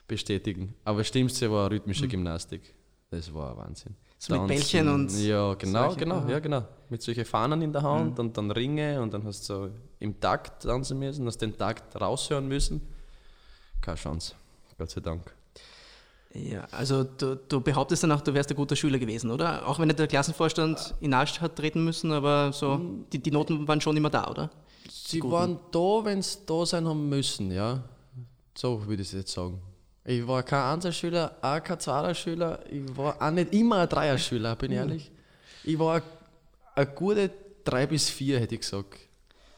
bestätigen. 0.06 0.74
Aber 0.84 1.02
Stimmste 1.04 1.50
war 1.50 1.70
rhythmische 1.70 2.06
mhm. 2.06 2.10
Gymnastik. 2.10 2.74
Das 3.10 3.32
war 3.32 3.56
Wahnsinn. 3.56 3.94
So 4.18 4.38
mit 4.38 4.48
Bällchen 4.48 4.88
und. 4.88 5.10
Ja, 5.20 5.54
genau, 5.54 5.90
solche, 5.90 5.98
genau, 5.98 6.28
ja, 6.28 6.38
genau. 6.38 6.66
Mit 6.88 7.02
solchen 7.02 7.24
Fahnen 7.24 7.62
in 7.62 7.72
der 7.72 7.82
Hand 7.82 8.14
mhm. 8.14 8.20
und 8.20 8.36
dann 8.36 8.50
Ringe 8.50 9.00
und 9.00 9.12
dann 9.12 9.24
hast 9.24 9.48
du 9.48 9.54
so 9.54 9.70
im 9.98 10.18
Takt 10.18 10.62
tanzen 10.62 10.98
müssen, 10.98 11.26
hast 11.26 11.38
den 11.38 11.56
Takt 11.56 12.00
raushören 12.00 12.48
müssen. 12.48 12.80
Keine 13.80 13.96
Chance. 13.96 14.34
Gott 14.78 14.90
sei 14.90 15.00
Dank. 15.00 15.34
Ja, 16.34 16.66
also 16.72 17.04
du, 17.04 17.36
du, 17.36 17.60
behauptest 17.60 18.02
danach, 18.02 18.20
du 18.20 18.34
wärst 18.34 18.50
ein 18.50 18.56
guter 18.56 18.74
Schüler 18.74 18.98
gewesen, 18.98 19.30
oder? 19.30 19.66
Auch 19.68 19.78
wenn 19.78 19.88
der 19.88 20.06
Klassenvorstand 20.08 20.94
in 21.00 21.14
Arsch 21.14 21.40
hat 21.40 21.54
treten 21.54 21.84
müssen, 21.84 22.10
aber 22.10 22.52
so, 22.52 22.74
hm. 22.74 23.04
die, 23.12 23.20
die 23.20 23.30
Noten 23.30 23.66
waren 23.68 23.80
schon 23.80 23.96
immer 23.96 24.10
da, 24.10 24.28
oder? 24.28 24.50
Sie 24.90 25.22
waren 25.22 25.58
da, 25.70 26.04
wenn 26.04 26.20
sie 26.22 26.38
da 26.44 26.66
sein 26.66 26.88
haben 26.88 27.08
müssen, 27.08 27.52
ja. 27.52 27.84
So 28.56 28.84
würde 28.86 29.02
ich 29.02 29.08
es 29.08 29.14
jetzt 29.14 29.32
sagen. 29.32 29.60
Ich 30.04 30.26
war 30.26 30.42
kein 30.42 30.74
Einserschüler, 30.74 31.36
auch 31.40 31.62
kein 31.62 31.78
Zweierschüler, 31.78 32.58
ich 32.68 32.96
war 32.96 33.16
auch 33.22 33.30
nicht 33.30 33.54
immer 33.54 33.78
ein 33.78 33.88
Dreierschüler, 33.88 34.56
bin 34.56 34.72
ich 34.72 34.78
hm. 34.78 34.88
ehrlich. 34.88 35.12
Ich 35.62 35.78
war 35.78 36.02
ein 36.74 36.94
gute 36.96 37.30
drei 37.62 37.86
bis 37.86 38.10
vier, 38.10 38.40
hätte 38.40 38.56
ich 38.56 38.62
gesagt. 38.62 38.98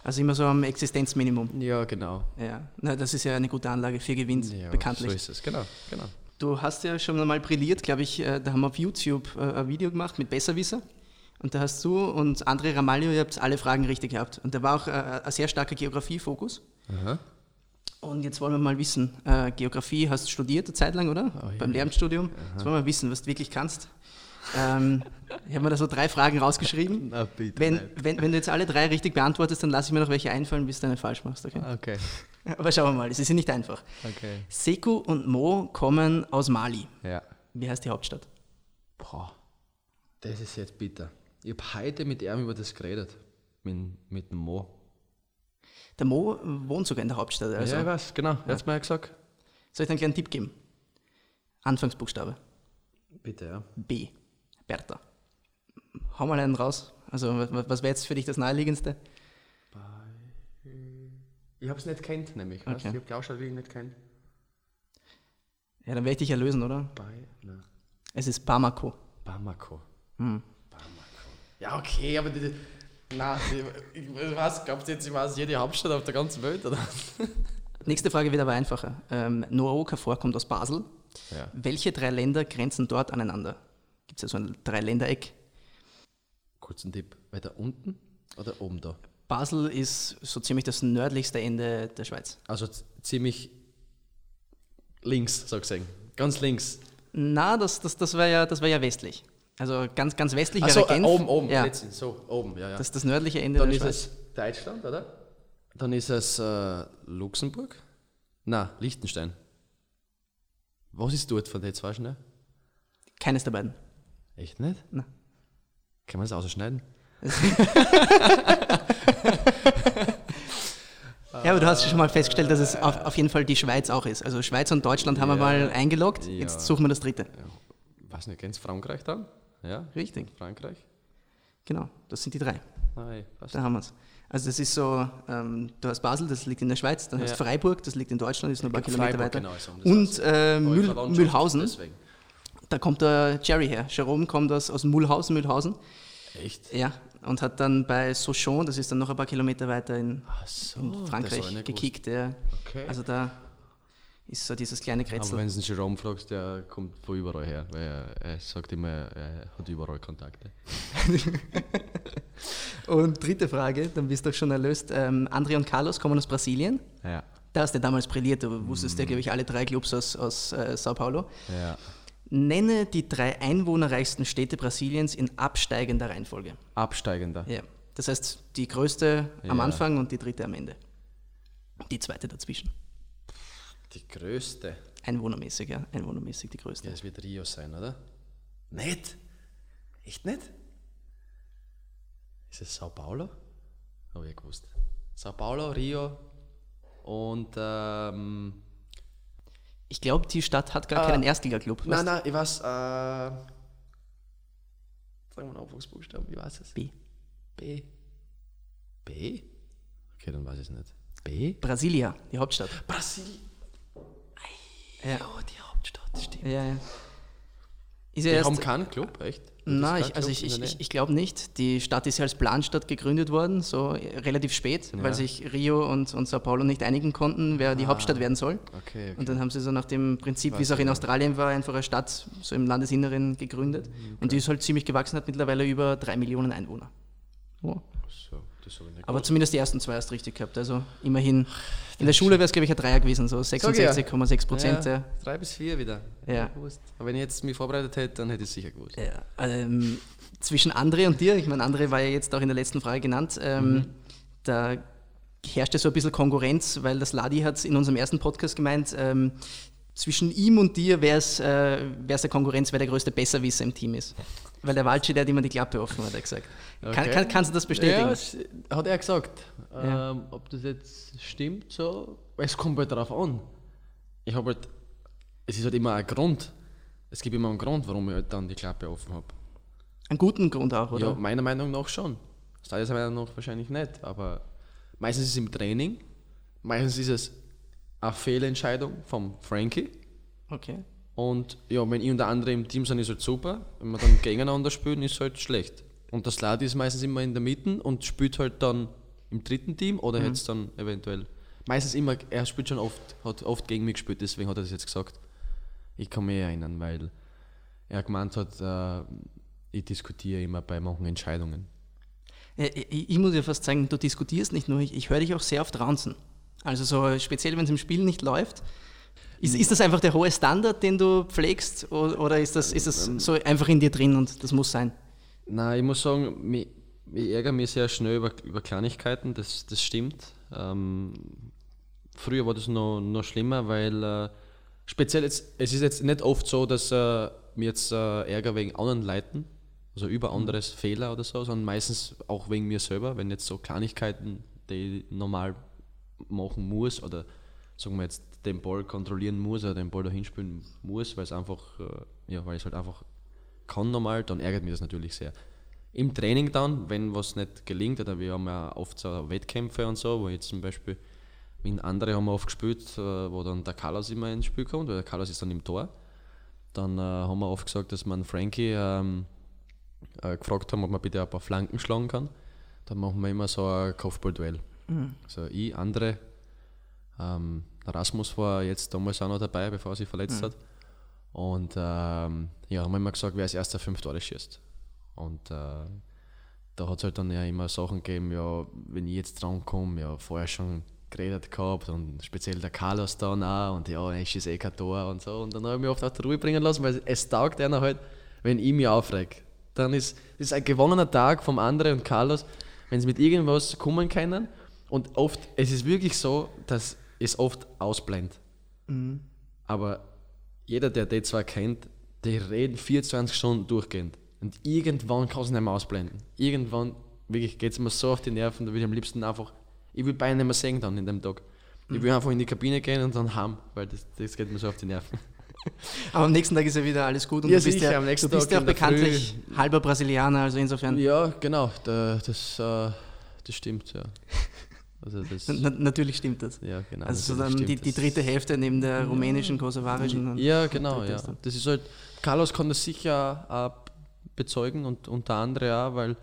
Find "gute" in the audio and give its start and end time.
3.48-3.70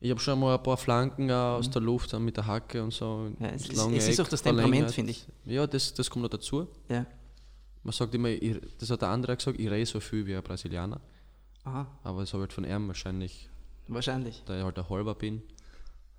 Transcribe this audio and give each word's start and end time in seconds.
ich 0.00 0.10
habe 0.10 0.20
schon 0.20 0.38
mal 0.38 0.56
ein 0.56 0.62
paar 0.62 0.76
Flanken 0.76 1.30
aus 1.30 1.68
mhm. 1.68 1.72
der 1.72 1.82
Luft 1.82 2.18
mit 2.18 2.36
der 2.36 2.46
Hacke 2.46 2.82
und 2.82 2.92
so. 2.92 3.30
Ja, 3.40 3.48
es, 3.48 3.68
ist, 3.68 3.78
es 3.78 4.08
ist 4.08 4.20
auch 4.20 4.28
das 4.28 4.42
Temperament, 4.42 4.90
finde 4.90 5.12
ich. 5.12 5.26
Ja, 5.44 5.66
das, 5.66 5.94
das 5.94 6.10
kommt 6.10 6.22
noch 6.22 6.30
dazu. 6.30 6.68
Ja. 6.88 7.06
Man 7.82 7.92
sagt 7.92 8.14
immer, 8.14 8.28
ich, 8.28 8.60
das 8.78 8.90
hat 8.90 9.02
der 9.02 9.08
andere 9.08 9.36
gesagt, 9.36 9.58
ich 9.58 9.70
rede 9.70 9.86
so 9.86 10.00
viel 10.00 10.26
wie 10.26 10.34
ein 10.34 10.42
Brasilianer. 10.42 11.00
Aha. 11.64 11.86
Aber 12.02 12.20
das 12.20 12.32
habe 12.32 12.42
ich 12.42 12.48
halt 12.48 12.52
von 12.52 12.64
ihm 12.64 12.88
wahrscheinlich. 12.88 13.48
Wahrscheinlich. 13.88 14.42
Da 14.44 14.58
ich 14.58 14.64
halt 14.64 14.78
ein 14.78 14.88
halber 14.88 15.14
bin. 15.14 15.42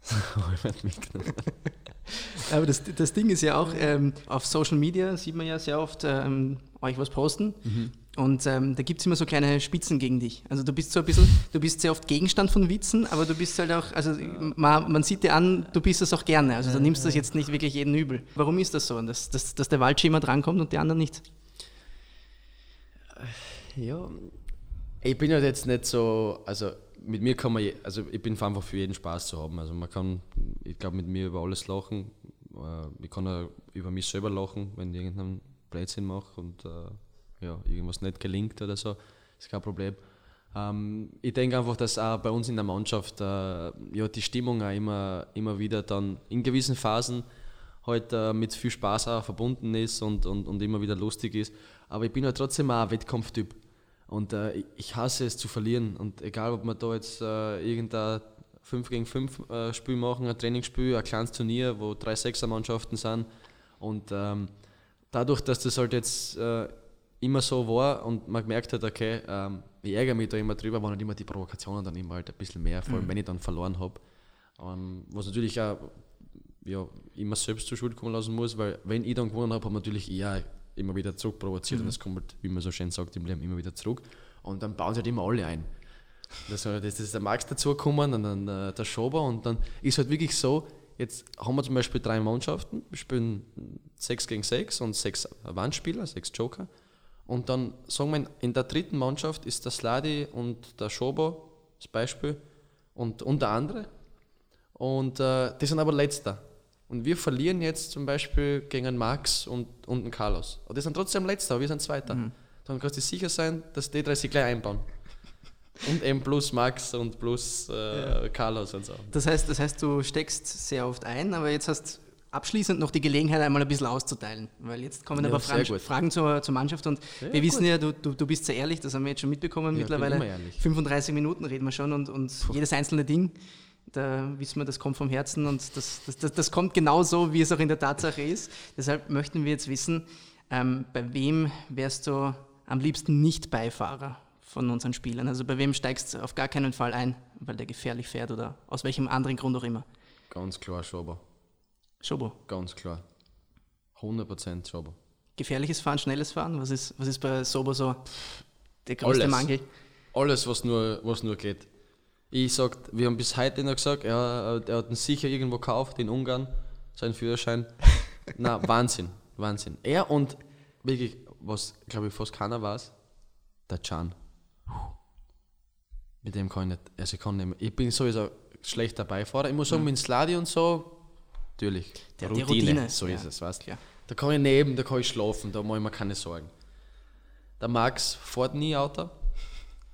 Aber 2.52 2.66
das, 2.66 2.82
das 2.96 3.14
Ding 3.14 3.30
ist 3.30 3.42
ja 3.42 3.58
auch, 3.58 3.74
ähm, 3.78 4.14
auf 4.28 4.46
Social 4.46 4.78
Media 4.78 5.18
sieht 5.18 5.36
man 5.36 5.46
ja 5.46 5.60
sehr 5.60 5.80
oft 5.80 6.04
ähm, 6.06 6.58
euch 6.82 6.98
was 6.98 7.10
posten. 7.10 7.54
Mhm. 7.64 7.92
Und 8.16 8.48
ähm, 8.48 8.76
da 8.76 8.82
gibt 8.82 9.00
es 9.00 9.06
immer 9.06 9.16
so 9.16 9.28
kleine 9.28 9.60
Spitzen 9.60 10.00
gegen 10.00 10.20
dich. 10.20 10.44
Also 10.50 10.64
du 10.64 10.74
bist 10.74 10.92
so 10.92 11.02
ein 11.02 11.06
bisschen, 11.06 11.28
du 11.52 11.60
bist 11.60 11.82
sehr 11.82 11.92
oft 11.92 12.08
Gegenstand 12.08 12.50
von 12.50 12.68
Witzen, 12.68 13.06
aber 13.06 13.26
du 13.26 13.36
bist 13.36 13.60
halt 13.60 13.72
auch, 13.72 13.92
also 13.94 14.16
man, 14.56 14.92
man 14.92 15.04
sieht 15.04 15.22
dir 15.22 15.36
an, 15.36 15.68
du 15.72 15.82
bist 15.82 16.02
das 16.02 16.14
auch 16.14 16.26
gerne. 16.26 16.56
Also 16.56 16.72
du 16.72 16.80
nimmst 16.80 17.06
das 17.06 17.14
jetzt 17.14 17.36
nicht 17.36 17.52
wirklich 17.52 17.76
jeden 17.76 17.94
übel. 17.94 18.24
Warum 18.34 18.58
ist 18.58 18.74
das 18.74 18.88
so, 18.88 19.00
dass, 19.04 19.30
dass, 19.30 19.54
dass 19.54 19.70
der 19.70 19.80
Waldschimmer 19.80 20.20
drankommt 20.20 20.60
und 20.60 20.72
die 20.72 20.80
anderen 20.80 20.98
nicht? 20.98 21.22
Ja, 23.76 24.10
ich 25.02 25.18
bin 25.18 25.32
halt 25.32 25.44
jetzt 25.44 25.68
nicht 25.68 25.86
so, 25.86 26.42
also 26.48 26.72
mit 27.08 27.22
mir 27.22 27.36
kann 27.36 27.54
man, 27.54 27.64
also 27.84 28.04
ich 28.12 28.22
bin 28.22 28.42
einfach 28.42 28.64
für 28.64 28.78
jeden 28.78 28.94
Spaß 28.94 29.28
zu 29.28 29.42
haben. 29.42 29.58
Also 29.60 29.74
man 29.74 29.90
kann, 29.90 30.22
ich 30.64 30.78
glaube, 30.78 30.98
mit 30.98 31.08
mir 31.08 31.28
über 31.28 31.42
alles 31.42 31.68
lachen. 31.68 32.12
Äh, 32.54 33.04
ich 33.04 33.10
kann 33.10 33.28
auch 33.28 33.50
über 33.74 33.92
mich 33.92 34.06
selber 34.06 34.30
lachen, 34.30 34.72
wenn 34.76 34.94
ich 34.94 35.02
irgendeinen 35.02 35.42
Blödsinn 35.70 36.06
mache 36.06 36.40
und 36.40 36.66
äh, 36.66 37.46
ja, 37.46 37.60
irgendwas 37.66 38.02
nicht 38.02 38.20
gelingt 38.20 38.62
oder 38.62 38.76
so, 38.76 38.96
ist 39.38 39.50
kein 39.50 39.62
Problem. 39.62 39.96
Ähm, 40.56 41.12
ich 41.22 41.34
denke 41.34 41.58
einfach, 41.58 41.76
dass 41.76 41.98
auch 41.98 42.18
bei 42.18 42.30
uns 42.30 42.50
in 42.50 42.56
der 42.56 42.64
Mannschaft 42.64 43.22
äh, 43.22 43.24
ja, 43.24 44.08
die 44.08 44.22
Stimmung 44.22 44.62
auch 44.62 44.74
immer, 44.74 45.28
immer 45.34 45.60
wieder 45.60 45.84
dann 45.84 46.18
in 46.30 46.44
gewissen 46.44 46.76
Phasen 46.76 47.24
halt 47.86 48.12
äh, 48.12 48.34
mit 48.34 48.54
viel 48.54 48.72
Spaß 48.72 49.08
auch 49.08 49.24
verbunden 49.24 49.74
ist 49.76 50.02
und, 50.02 50.26
und, 50.26 50.48
und 50.48 50.62
immer 50.62 50.82
wieder 50.82 50.96
lustig 50.96 51.36
ist. 51.36 51.54
Aber 51.90 52.06
ich 52.06 52.12
bin 52.12 52.26
halt 52.26 52.38
trotzdem 52.38 52.70
auch 52.70 52.84
ein 52.84 52.92
Wettkampftyp. 52.92 53.56
Und 54.08 54.34
äh, 54.34 54.64
ich 54.76 54.96
hasse 54.96 55.26
es 55.26 55.38
zu 55.38 55.48
verlieren. 55.48 55.98
Und 55.98 56.22
egal, 56.22 56.54
ob 56.54 56.64
wir 56.64 56.76
da 56.76 56.94
jetzt 56.94 57.22
äh, 57.22 57.60
irgendein 57.62 58.22
5 58.62 58.90
gegen 58.90 59.06
5 59.06 59.50
äh, 59.50 59.74
Spiel 59.74 59.96
machen, 59.96 60.28
ein 60.28 60.38
Trainingsspiel, 60.38 60.96
ein 60.96 61.04
kleines 61.04 61.32
Turnier, 61.32 61.80
wo 61.80 61.94
drei 61.94 62.16
Sechsermannschaften 62.16 62.98
sind. 62.98 63.26
Und 63.80 64.12
ähm, 64.12 64.48
dadurch, 65.12 65.42
dass 65.42 65.60
das 65.60 65.78
halt 65.78 65.94
jetzt 65.94 66.38
äh, 66.38 66.68
immer 67.20 67.42
so 67.42 67.68
war 67.68 68.06
und 68.06 68.28
man 68.28 68.44
gemerkt 68.44 68.74
hat, 68.74 68.84
okay, 68.84 69.22
ähm, 69.28 69.64
ich 69.82 69.94
ärgere 69.94 70.16
mich 70.16 70.30
da 70.30 70.38
immer 70.38 70.56
drüber, 70.56 70.82
waren 70.82 70.92
halt 70.92 71.02
immer 71.02 71.16
die 71.16 71.24
Provokationen 71.24 71.84
dann 71.84 71.96
immer 71.96 72.16
halt 72.16 72.30
ein 72.30 72.36
bisschen 72.38 72.62
mehr, 72.62 72.82
vor 72.82 72.96
allem 72.96 73.06
mhm. 73.06 73.10
wenn 73.10 73.18
ich 73.18 73.26
dann 73.26 73.40
verloren 73.40 73.80
habe. 73.80 74.00
Ähm, 74.60 75.04
was 75.12 75.28
natürlich 75.28 75.60
auch 75.60 75.78
ja, 76.66 76.86
immer 77.16 77.36
selbst 77.36 77.68
zur 77.68 77.78
Schuld 77.78 77.96
kommen 77.96 78.14
lassen 78.14 78.36
muss, 78.36 78.58
weil 78.58 78.80
wenn 78.84 79.04
ich 79.06 79.16
dann 79.16 79.30
gewonnen 79.30 79.54
habe, 79.54 79.64
habe 79.64 79.74
natürlich 79.74 80.12
eher 80.12 80.44
immer 80.78 80.96
wieder 80.96 81.16
zurückprovoziert 81.16 81.80
mhm. 81.80 81.88
und 81.88 81.90
es 81.90 82.00
kommt 82.00 82.16
halt, 82.18 82.36
wie 82.42 82.50
man 82.50 82.62
so 82.62 82.72
schön 82.72 82.92
sagt, 82.92 83.16
im 83.16 83.26
Leben 83.26 83.42
immer 83.42 83.58
wieder 83.58 83.74
zurück. 83.76 84.02
Und 84.44 84.64
dann 84.64 84.76
bauen 84.76 84.94
sie 84.94 85.00
halt 85.00 85.08
immer 85.08 85.24
alle 85.24 85.46
ein. 85.46 85.64
Das, 86.50 86.64
das 86.64 87.00
ist 87.00 87.14
der 87.14 87.22
Max 87.22 87.46
dazugekommen 87.46 88.14
und 88.14 88.24
dann 88.24 88.48
äh, 88.48 88.74
der 88.74 88.86
Schober 88.86 89.22
und 89.22 89.46
dann 89.46 89.58
ist 89.82 89.98
halt 89.98 90.10
wirklich 90.10 90.36
so, 90.36 90.68
jetzt 90.98 91.26
haben 91.38 91.56
wir 91.56 91.64
zum 91.64 91.76
Beispiel 91.76 92.02
drei 92.02 92.20
Mannschaften, 92.20 92.84
wir 92.90 92.98
spielen 92.98 93.46
6 93.96 94.28
gegen 94.28 94.44
6 94.44 94.82
und 94.82 94.96
sechs 94.96 95.28
Wandspieler, 95.44 96.06
sechs 96.06 96.32
Joker. 96.34 96.68
Und 97.26 97.50
dann 97.50 97.74
sagen 97.88 98.12
wir, 98.12 98.30
in 98.40 98.54
der 98.54 98.64
dritten 98.64 98.98
Mannschaft 98.98 99.46
ist 99.46 99.66
der 99.66 99.72
Sladi 99.72 100.28
und 100.32 100.80
der 100.80 100.90
Schober 100.90 101.38
das 101.78 101.88
Beispiel 101.88 102.38
und, 102.96 103.22
und 103.22 103.42
der 103.42 103.50
andere. 103.50 103.88
Und 104.74 105.20
äh, 105.20 105.54
die 105.60 105.66
sind 105.66 105.80
aber 105.80 105.92
letzter. 105.92 106.42
Und 106.90 107.04
wir 107.04 107.18
verlieren 107.18 107.62
jetzt 107.62 107.92
zum 107.92 108.06
Beispiel 108.06 108.62
gegen 108.62 108.88
einen 108.88 108.98
Max 108.98 109.46
und, 109.46 109.68
und 109.88 110.02
einen 110.02 110.12
Carlos. 110.12 110.60
Und 110.66 110.78
die 110.78 110.82
sind 110.82 110.94
trotzdem 110.94 111.26
letzter, 111.26 111.56
aber 111.56 111.62
wir 111.62 111.68
sind 111.68 111.82
Zweiter. 111.82 112.16
Mhm. 112.16 112.32
Dann 112.66 112.80
kannst 112.80 112.98
du 112.98 113.02
sicher 113.02 113.30
sein, 113.30 113.64
dass 113.74 113.92
die 113.92 114.04
drei 114.04 114.16
sich 114.16 114.32
gleich 114.32 114.46
einbauen. 114.46 114.80
Und 115.88 116.04
eben 116.04 116.22
plus 116.22 116.54
Max 116.54 116.94
und 116.94 117.20
plus 117.20 117.70
äh, 117.70 118.24
ja. 118.24 118.30
Carlos 118.30 118.74
und 118.74 118.86
so. 118.86 118.94
Das 119.12 119.28
heißt, 119.28 119.48
das 119.50 119.60
heißt, 119.60 119.82
du 119.82 120.02
steckst 120.02 120.68
sehr 120.68 120.88
oft 120.88 121.06
ein, 121.06 121.34
aber 121.34 121.50
jetzt 121.50 121.68
hast 121.68 122.00
abschließend 122.32 122.80
noch 122.80 122.92
die 122.92 123.02
Gelegenheit, 123.02 123.42
einmal 123.42 123.62
ein 123.62 123.68
bisschen 123.68 123.88
auszuteilen. 123.88 124.50
Weil 124.60 124.82
jetzt 124.82 125.06
kommen 125.06 125.24
ja, 125.24 125.30
aber 125.30 125.40
Fragen, 125.40 125.80
Fragen 125.80 126.12
zur, 126.12 126.42
zur, 126.42 126.54
Mannschaft 126.54 126.88
und 126.88 127.00
ja, 127.22 127.32
wir 127.32 127.42
wissen 127.42 127.60
gut. 127.60 127.68
ja, 127.68 127.78
du, 127.78 127.94
du, 127.94 128.14
du, 128.14 128.28
bist 128.28 128.46
sehr 128.46 128.56
ehrlich, 128.56 128.80
das 128.80 128.94
haben 128.94 129.04
wir 129.04 129.10
jetzt 129.10 129.22
schon 129.22 129.30
mitbekommen. 129.30 129.76
Ja, 129.76 129.82
Mittlerweile 129.82 130.40
35 130.60 131.14
Minuten 131.14 131.46
reden 131.46 131.66
wir 131.66 131.72
schon 131.72 131.94
und, 131.94 132.10
und 132.10 132.34
jedes 132.54 132.74
einzelne 132.74 133.06
Ding 133.06 133.32
da 133.92 134.32
wissen 134.38 134.60
wir, 134.60 134.66
das 134.66 134.80
kommt 134.80 134.98
vom 134.98 135.10
Herzen 135.10 135.46
und 135.46 135.62
das, 135.76 136.02
das, 136.06 136.18
das, 136.18 136.34
das 136.34 136.52
kommt 136.52 136.74
genau 136.74 137.04
so, 137.04 137.34
wie 137.34 137.42
es 137.42 137.52
auch 137.52 137.60
in 137.60 137.68
der 137.68 137.80
Tatsache 137.80 138.22
ist. 138.22 138.52
Deshalb 138.76 139.10
möchten 139.10 139.46
wir 139.46 139.52
jetzt 139.52 139.68
wissen, 139.68 140.06
ähm, 140.50 140.86
bei 140.94 141.14
wem 141.14 141.52
wärst 141.70 142.08
du 142.08 142.34
am 142.66 142.80
liebsten 142.80 143.22
nicht 143.22 143.50
Beifahrer 143.50 144.18
von 144.42 144.70
unseren 144.70 144.94
Spielern? 144.94 145.28
Also 145.28 145.46
bei 145.46 145.58
wem 145.58 145.74
steigst 145.74 146.14
du 146.14 146.24
auf 146.24 146.36
gar 146.36 146.48
keinen 146.48 146.74
Fall 146.74 146.94
ein, 146.94 147.16
weil 147.40 147.56
der 147.56 147.66
gefährlich 147.66 148.08
fährt 148.08 148.32
oder 148.32 148.56
aus 148.68 148.84
welchem 148.84 149.08
anderen 149.08 149.38
Grund 149.38 149.56
auch 149.56 149.64
immer? 149.64 149.86
Ganz 150.30 150.60
klar 150.60 150.84
Schober. 150.84 151.20
Schobo? 152.02 152.34
Ganz 152.48 152.76
klar. 152.76 153.04
100% 154.02 154.70
Schober. 154.70 154.94
Gefährliches 155.36 155.82
Fahren, 155.82 155.98
schnelles 155.98 156.32
Fahren? 156.32 156.60
Was 156.60 156.70
ist, 156.70 156.94
was 156.98 157.08
ist 157.08 157.20
bei 157.20 157.44
Sobo 157.44 157.74
so 157.74 157.96
der 158.88 158.96
größte 158.96 159.24
Alles. 159.24 159.32
Mangel? 159.32 159.60
Alles, 160.14 160.48
was 160.48 160.64
nur, 160.64 161.00
was 161.04 161.24
nur 161.24 161.36
geht. 161.36 161.68
Ich 162.30 162.54
sag, 162.54 162.78
wir 162.92 163.06
haben 163.06 163.18
bis 163.18 163.38
heute 163.38 163.64
noch 163.64 163.76
gesagt, 163.76 164.04
ja, 164.04 164.58
er 164.58 164.78
hat 164.78 164.90
ihn 164.90 164.96
sicher 164.96 165.28
irgendwo 165.30 165.58
gekauft 165.60 165.98
in 166.00 166.10
Ungarn, 166.10 166.48
seinen 166.94 167.14
Führerschein. 167.14 167.66
Na, 168.38 168.66
Wahnsinn, 168.68 169.10
Wahnsinn. 169.38 169.78
Er 169.84 170.12
und 170.12 170.38
wirklich, 170.84 171.16
was 171.40 171.74
glaube 171.88 172.08
ich 172.08 172.14
fast 172.14 172.34
keiner 172.34 172.62
weiß, 172.62 172.92
der 173.70 173.78
Can. 173.78 174.14
Mit 176.22 176.36
dem 176.36 176.50
kann 176.50 176.64
ich 176.72 176.78
nicht, 176.78 176.92
also 177.00 177.14
ich 177.16 177.20
kann 177.22 177.38
nicht 177.38 177.46
mehr. 177.46 177.56
Ich 177.60 177.74
bin 177.74 177.90
sowieso 177.92 178.30
schlechter 178.62 179.06
Beifahrer. 179.06 179.48
Ich 179.50 179.56
muss 179.56 179.70
sagen, 179.70 179.86
mit 179.86 179.98
Sladi 179.98 180.36
und 180.36 180.48
so, 180.48 180.98
natürlich. 181.54 181.94
Der- 182.20 182.30
die 182.30 182.42
Routine, 182.42 182.90
so 182.90 183.08
ja, 183.08 183.16
ist 183.16 183.24
es, 183.24 183.40
weißt 183.40 183.62
klar. 183.62 183.78
Da 184.08 184.16
kann 184.16 184.32
ich 184.32 184.40
neben, 184.40 184.76
da 184.76 184.84
kann 184.84 185.00
ich 185.00 185.08
schlafen, 185.08 185.52
da 185.54 185.64
mache 185.64 185.78
ich 185.78 185.84
mir 185.84 185.92
keine 185.92 186.16
Sorgen. 186.16 186.50
Der 187.62 187.70
Max 187.70 188.16
fährt 188.16 188.54
nie 188.56 188.76
Auto. 188.76 189.10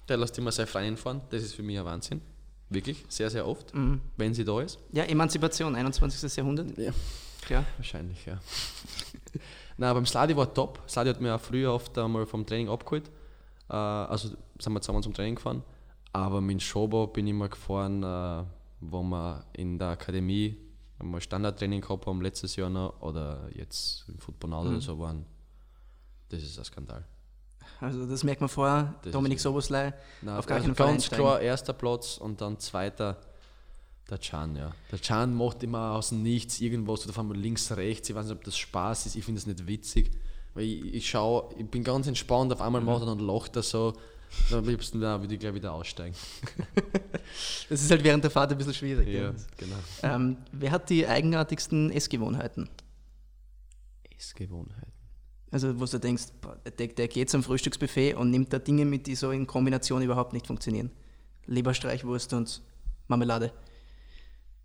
Der 0.09 0.17
lässt 0.17 0.37
immer 0.37 0.51
seine 0.51 0.67
Freundin 0.67 0.97
fahren. 0.97 1.21
Das 1.29 1.43
ist 1.43 1.53
für 1.55 1.63
mich 1.63 1.77
ein 1.79 1.85
Wahnsinn. 1.85 2.21
Wirklich, 2.69 3.05
sehr, 3.09 3.29
sehr 3.29 3.47
oft, 3.47 3.73
Mhm. 3.73 4.01
wenn 4.17 4.33
sie 4.33 4.43
da 4.43 4.59
ist. 4.61 4.79
Ja, 4.91 5.03
Emanzipation, 5.03 5.75
21. 5.75 6.35
Jahrhundert. 6.37 6.77
Ja. 6.77 6.91
Klar. 7.41 7.65
Wahrscheinlich, 7.77 8.25
ja. 8.25 8.39
Na, 9.77 9.93
beim 9.93 10.05
Sladi 10.05 10.35
war 10.35 10.53
top. 10.53 10.81
Sladi 10.87 11.09
hat 11.09 11.21
mir 11.21 11.35
auch 11.35 11.41
früher 11.41 11.73
oft 11.73 11.97
einmal 11.97 12.25
vom 12.25 12.45
Training 12.45 12.69
abgeholt. 12.69 13.09
Äh, 13.69 13.73
also 13.75 14.29
sind 14.59 14.73
wir 14.73 14.81
zusammen 14.81 15.03
zum 15.03 15.13
Training 15.13 15.35
gefahren. 15.35 15.63
Aber 16.13 16.41
mit 16.41 16.61
Schobo 16.61 17.07
bin 17.07 17.27
ich 17.27 17.33
mal 17.33 17.49
gefahren, 17.49 18.03
äh, 18.03 18.43
wo 18.81 19.01
wir 19.03 19.45
in 19.53 19.77
der 19.79 19.89
Akademie 19.89 20.57
einmal 20.99 21.21
Standardtraining 21.21 21.81
gehabt 21.81 22.05
haben, 22.05 22.21
letztes 22.21 22.55
Jahr 22.55 22.69
noch, 22.69 23.01
oder 23.01 23.49
jetzt 23.53 24.05
im 24.07 24.19
Football 24.19 24.51
Now 24.51 24.61
oder 24.61 24.79
so 24.81 24.97
waren. 24.99 25.25
Das 26.29 26.41
ist 26.41 26.57
ein 26.57 26.65
Skandal. 26.65 27.05
Also 27.83 28.05
das 28.05 28.23
merkt 28.23 28.39
man 28.39 28.49
vorher, 28.49 28.95
Das 29.03 29.11
Dominik 29.11 29.39
Nein, 30.21 30.37
auf 30.37 30.45
gar 30.45 30.55
also 30.55 30.67
keinen 30.67 30.75
Fall 30.75 30.87
ganz 30.87 31.03
einsteigen. 31.03 31.25
klar 31.25 31.41
erster 31.41 31.73
Platz 31.73 32.17
und 32.17 32.39
dann 32.39 32.57
zweiter 32.59 33.17
der 34.09 34.17
Can, 34.17 34.55
ja. 34.55 34.71
Der 34.91 34.99
Can 34.99 35.33
macht 35.33 35.63
immer 35.63 35.91
aus 35.93 36.09
dem 36.09 36.23
Nichts 36.23 36.61
irgendwas 36.61 37.01
oder 37.03 37.11
auf 37.11 37.19
einmal 37.19 37.37
links, 37.37 37.71
rechts. 37.71 38.09
Ich 38.09 38.15
weiß 38.15 38.25
nicht, 38.25 38.35
ob 38.35 38.43
das 38.43 38.57
Spaß 38.57 39.05
ist, 39.07 39.15
ich 39.15 39.25
finde 39.25 39.39
das 39.39 39.47
nicht 39.47 39.67
witzig. 39.67 40.11
Weil 40.53 40.65
ich, 40.65 40.93
ich 40.93 41.09
schaue, 41.09 41.53
ich 41.57 41.65
bin 41.67 41.83
ganz 41.83 42.07
entspannt, 42.07 42.53
auf 42.53 42.61
einmal 42.61 42.81
macht 42.81 43.01
er 43.01 43.07
dann 43.07 43.19
lacht 43.19 43.55
er 43.55 43.63
so. 43.63 43.93
Dann 44.49 44.59
am 44.59 44.65
liebsten 44.65 44.99
würde 44.99 45.33
ich 45.33 45.39
gleich 45.39 45.53
wieder 45.53 45.73
aussteigen. 45.73 46.15
Das 47.69 47.81
ist 47.81 47.89
halt 47.89 48.03
während 48.03 48.23
der 48.23 48.29
Fahrt 48.29 48.51
ein 48.51 48.57
bisschen 48.57 48.75
schwierig. 48.75 49.07
Ja. 49.07 49.33
genau. 49.57 49.75
Ähm, 50.03 50.37
wer 50.51 50.69
hat 50.69 50.89
die 50.91 51.07
eigenartigsten 51.07 51.89
Essgewohnheiten? 51.89 52.69
Essgewohnheit. 54.15 54.92
Also 55.53 55.79
wo 55.79 55.85
du 55.85 55.99
denkst, 55.99 56.23
der, 56.79 56.87
der 56.87 57.07
geht 57.07 57.29
zum 57.29 57.43
Frühstücksbuffet 57.43 58.15
und 58.15 58.31
nimmt 58.31 58.51
da 58.51 58.57
Dinge 58.57 58.85
mit, 58.85 59.05
die 59.05 59.13
so 59.13 59.29
in 59.29 59.45
Kombination 59.45 60.01
überhaupt 60.01 60.33
nicht 60.33 60.47
funktionieren. 60.47 60.89
Leberstreichwurst 61.45 62.33
und 62.33 62.63
Marmelade. 63.07 63.53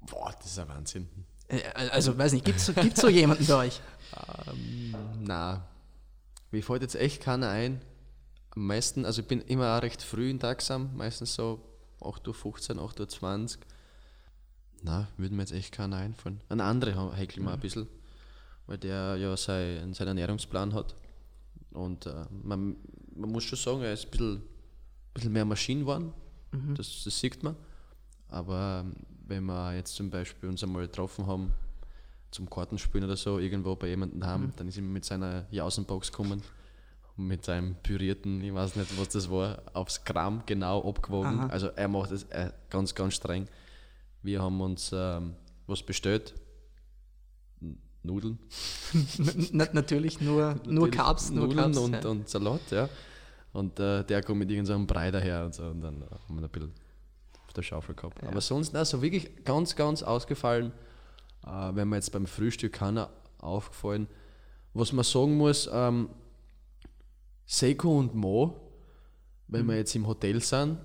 Boah, 0.01 0.35
das 0.39 0.47
ist 0.47 0.59
ein 0.59 0.69
Wahnsinn. 0.69 1.07
Äh, 1.49 1.61
Also 1.91 2.17
weiß 2.17 2.33
nicht, 2.33 2.47
gibt 2.47 2.59
es 2.59 2.75
gibt's 2.75 3.03
so 3.03 3.11
jemanden 3.11 3.47
bei 3.47 3.67
euch? 3.67 3.83
Na, 5.21 5.69
mir 6.51 6.63
fällt 6.63 6.81
jetzt 6.81 6.95
echt 6.97 7.23
keiner 7.23 7.51
ein. 7.51 7.83
Am 8.57 8.67
meisten, 8.67 9.05
also 9.05 9.21
ich 9.21 9.29
bin 9.29 9.43
immer 9.43 9.77
auch 9.77 9.83
recht 9.83 10.01
früh 10.01 10.31
in 10.31 10.41
Tagsam, 10.41 10.97
meistens 10.97 11.35
so 11.35 11.61
8.15 12.01 12.77
Uhr, 12.77 12.91
8.20 12.91 13.57
Uhr. 13.59 13.63
Na, 14.81 15.09
würde 15.19 15.35
mir 15.35 15.43
jetzt 15.43 15.53
echt 15.53 15.73
keiner 15.73 15.97
einfallen. 15.99 16.41
Ein 16.49 16.63
anderer 16.63 17.15
häkel 17.15 17.43
mir 17.43 17.53
ein 17.53 17.61
bisschen, 17.61 17.89
weil 18.69 18.79
der 18.79 19.17
ja 19.17 19.37
sein, 19.37 19.93
seinen 19.95 20.09
Ernährungsplan 20.09 20.73
hat. 20.73 20.95
Und 21.73 22.07
äh, 22.07 22.27
man, 22.45 22.77
man 23.17 23.31
muss 23.31 23.43
schon 23.43 23.59
sagen, 23.59 23.83
er 23.83 23.93
ist 23.93 24.05
ein 24.05 24.11
bisschen, 24.11 24.43
bisschen 25.13 25.33
mehr 25.33 25.45
Maschinen 25.45 25.81
geworden. 25.81 26.13
Das, 26.75 27.03
das 27.03 27.19
sieht 27.19 27.43
man. 27.43 27.57
Aber 28.29 28.85
ähm, 28.85 28.95
wenn 29.27 29.45
wir 29.45 29.75
jetzt 29.75 29.97
zum 29.97 30.11
Beispiel 30.11 30.49
uns 30.49 30.63
einmal 30.63 30.87
getroffen 30.87 31.27
haben, 31.27 31.53
zum 32.31 32.49
Kartenspielen 32.49 33.07
oder 33.07 33.17
so, 33.17 33.39
irgendwo 33.39 33.75
bei 33.75 33.89
jemandem 33.89 34.25
haben, 34.25 34.53
dann 34.57 34.69
ist 34.69 34.77
er 34.77 34.83
mit 34.83 35.05
seiner 35.05 35.47
Jausenbox 35.51 36.13
gekommen 36.13 36.43
mit 37.19 37.45
seinem 37.45 37.75
pürierten, 37.75 38.41
ich 38.43 38.55
weiß 38.55 38.77
nicht, 38.77 38.99
was 38.99 39.09
das 39.09 39.29
war, 39.29 39.61
aufs 39.73 40.05
Gramm 40.05 40.43
genau 40.47 40.89
abgewogen. 40.89 41.41
Aha. 41.41 41.47
Also 41.49 41.69
er 41.69 41.89
macht 41.89 42.13
das 42.13 42.23
äh, 42.25 42.51
ganz, 42.71 42.95
ganz 42.95 43.15
streng. 43.15 43.49
Wir 44.23 44.41
haben 44.41 44.61
uns 44.61 44.93
ähm, 44.95 45.35
was 45.67 45.83
bestellt. 45.83 46.35
Nudeln. 48.09 48.39
Natürlich 49.53 50.21
nur, 50.21 50.55
nur 50.65 50.87
Natürlich 50.87 50.91
Carbs, 50.97 51.31
nur 51.31 51.47
Nudeln 51.47 51.73
Carbs. 51.73 51.79
und, 51.79 51.93
ja. 51.93 52.09
und 52.11 52.29
Salat, 52.29 52.61
ja. 52.71 52.89
Und 53.53 53.79
äh, 53.81 54.05
der 54.05 54.23
kommt 54.23 54.41
mit 54.41 54.51
irgendeinem 54.51 54.87
Brei 54.87 55.11
daher 55.11 55.45
und 55.45 55.55
so. 55.55 55.65
Und 55.65 55.81
dann 55.81 56.03
äh, 56.03 56.05
haben 56.07 56.37
wir 56.37 56.43
ein 56.43 56.51
bisschen 56.51 56.73
auf 57.47 57.53
der 57.55 57.63
Schaufel 57.63 57.95
gehabt. 57.95 58.23
Aber 58.25 58.41
sonst, 58.41 58.75
also 58.75 59.01
wirklich 59.03 59.45
ganz, 59.45 59.75
ganz 59.77 60.03
ausgefallen. 60.03 60.73
Äh, 61.47 61.71
wenn 61.75 61.89
mir 61.89 61.97
jetzt 61.97 62.13
beim 62.13 62.27
Frühstück 62.27 62.73
keiner 62.75 63.11
aufgefallen. 63.39 64.07
Was 64.75 64.93
man 64.93 65.05
sagen 65.05 65.37
muss, 65.37 65.69
ähm, 65.73 66.09
Seiko 67.47 67.99
und 67.99 68.15
Mo, 68.15 68.61
wenn 69.47 69.65
Mhm. 69.65 69.69
wir 69.71 69.77
jetzt 69.77 69.95
im 69.97 70.07
Hotel 70.07 70.41
sind, 70.43 70.79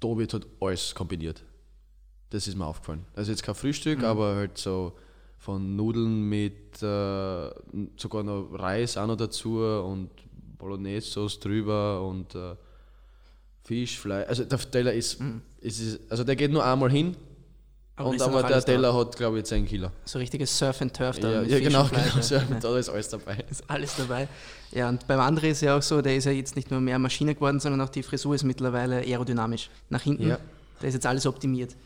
da 0.00 0.08
wird 0.18 0.32
halt 0.34 0.46
alles 0.60 0.94
kombiniert. 0.94 1.42
Das 2.30 2.46
ist 2.46 2.56
mir 2.56 2.66
aufgefallen. 2.66 3.06
Also 3.14 3.30
jetzt 3.30 3.42
kein 3.42 3.54
Frühstück, 3.54 4.00
Mhm. 4.00 4.04
aber 4.04 4.34
halt 4.36 4.58
so 4.58 4.92
von 5.46 5.76
Nudeln 5.76 6.28
mit 6.28 6.82
äh, 6.82 7.50
sogar 7.96 8.24
noch 8.24 8.48
Reis 8.52 8.96
auch 8.96 9.06
noch 9.06 9.16
dazu 9.16 9.60
und 9.60 10.10
Bolognese-Sauce 10.58 11.38
drüber 11.38 12.02
und 12.02 12.34
äh, 12.34 12.56
Fisch, 13.62 13.96
Fleisch. 13.96 14.28
Also 14.28 14.44
der 14.44 14.58
Teller 14.58 14.92
ist, 14.92 15.20
ist, 15.60 15.80
ist 15.80 16.00
also 16.10 16.24
der 16.24 16.34
geht 16.34 16.50
nur 16.50 16.64
einmal 16.64 16.90
hin. 16.90 17.16
Aber 17.94 18.10
und 18.10 18.20
aber 18.20 18.42
der 18.42 18.60
Teller 18.60 18.92
hat 18.92 19.16
glaube 19.16 19.38
ich 19.38 19.44
10 19.44 19.66
Kilo. 19.66 19.88
So 20.04 20.18
richtiges 20.18 20.58
Surf 20.58 20.82
and 20.82 20.92
Turf 20.92 21.20
da 21.20 21.30
Ja, 21.30 21.42
ja 21.42 21.60
genau, 21.60 21.84
genau 21.84 22.02
ja. 22.16 22.22
so, 22.22 22.40
da 22.60 22.76
ist 22.76 22.88
alles 22.88 23.08
dabei. 23.08 23.36
Ist 23.48 23.62
alles 23.70 23.94
dabei. 23.96 24.26
Ja, 24.72 24.88
und 24.88 25.06
beim 25.06 25.20
André 25.20 25.50
ist 25.50 25.62
ja 25.62 25.78
auch 25.78 25.82
so, 25.82 26.02
der 26.02 26.16
ist 26.16 26.24
ja 26.24 26.32
jetzt 26.32 26.56
nicht 26.56 26.72
nur 26.72 26.80
mehr 26.80 26.98
Maschine 26.98 27.36
geworden, 27.36 27.60
sondern 27.60 27.80
auch 27.82 27.88
die 27.88 28.02
Frisur 28.02 28.34
ist 28.34 28.42
mittlerweile 28.42 28.96
aerodynamisch. 28.96 29.70
Nach 29.90 30.02
hinten, 30.02 30.28
Ja. 30.28 30.38
Da 30.80 30.86
ist 30.86 30.94
jetzt 30.94 31.06
alles 31.06 31.26
optimiert. 31.26 31.76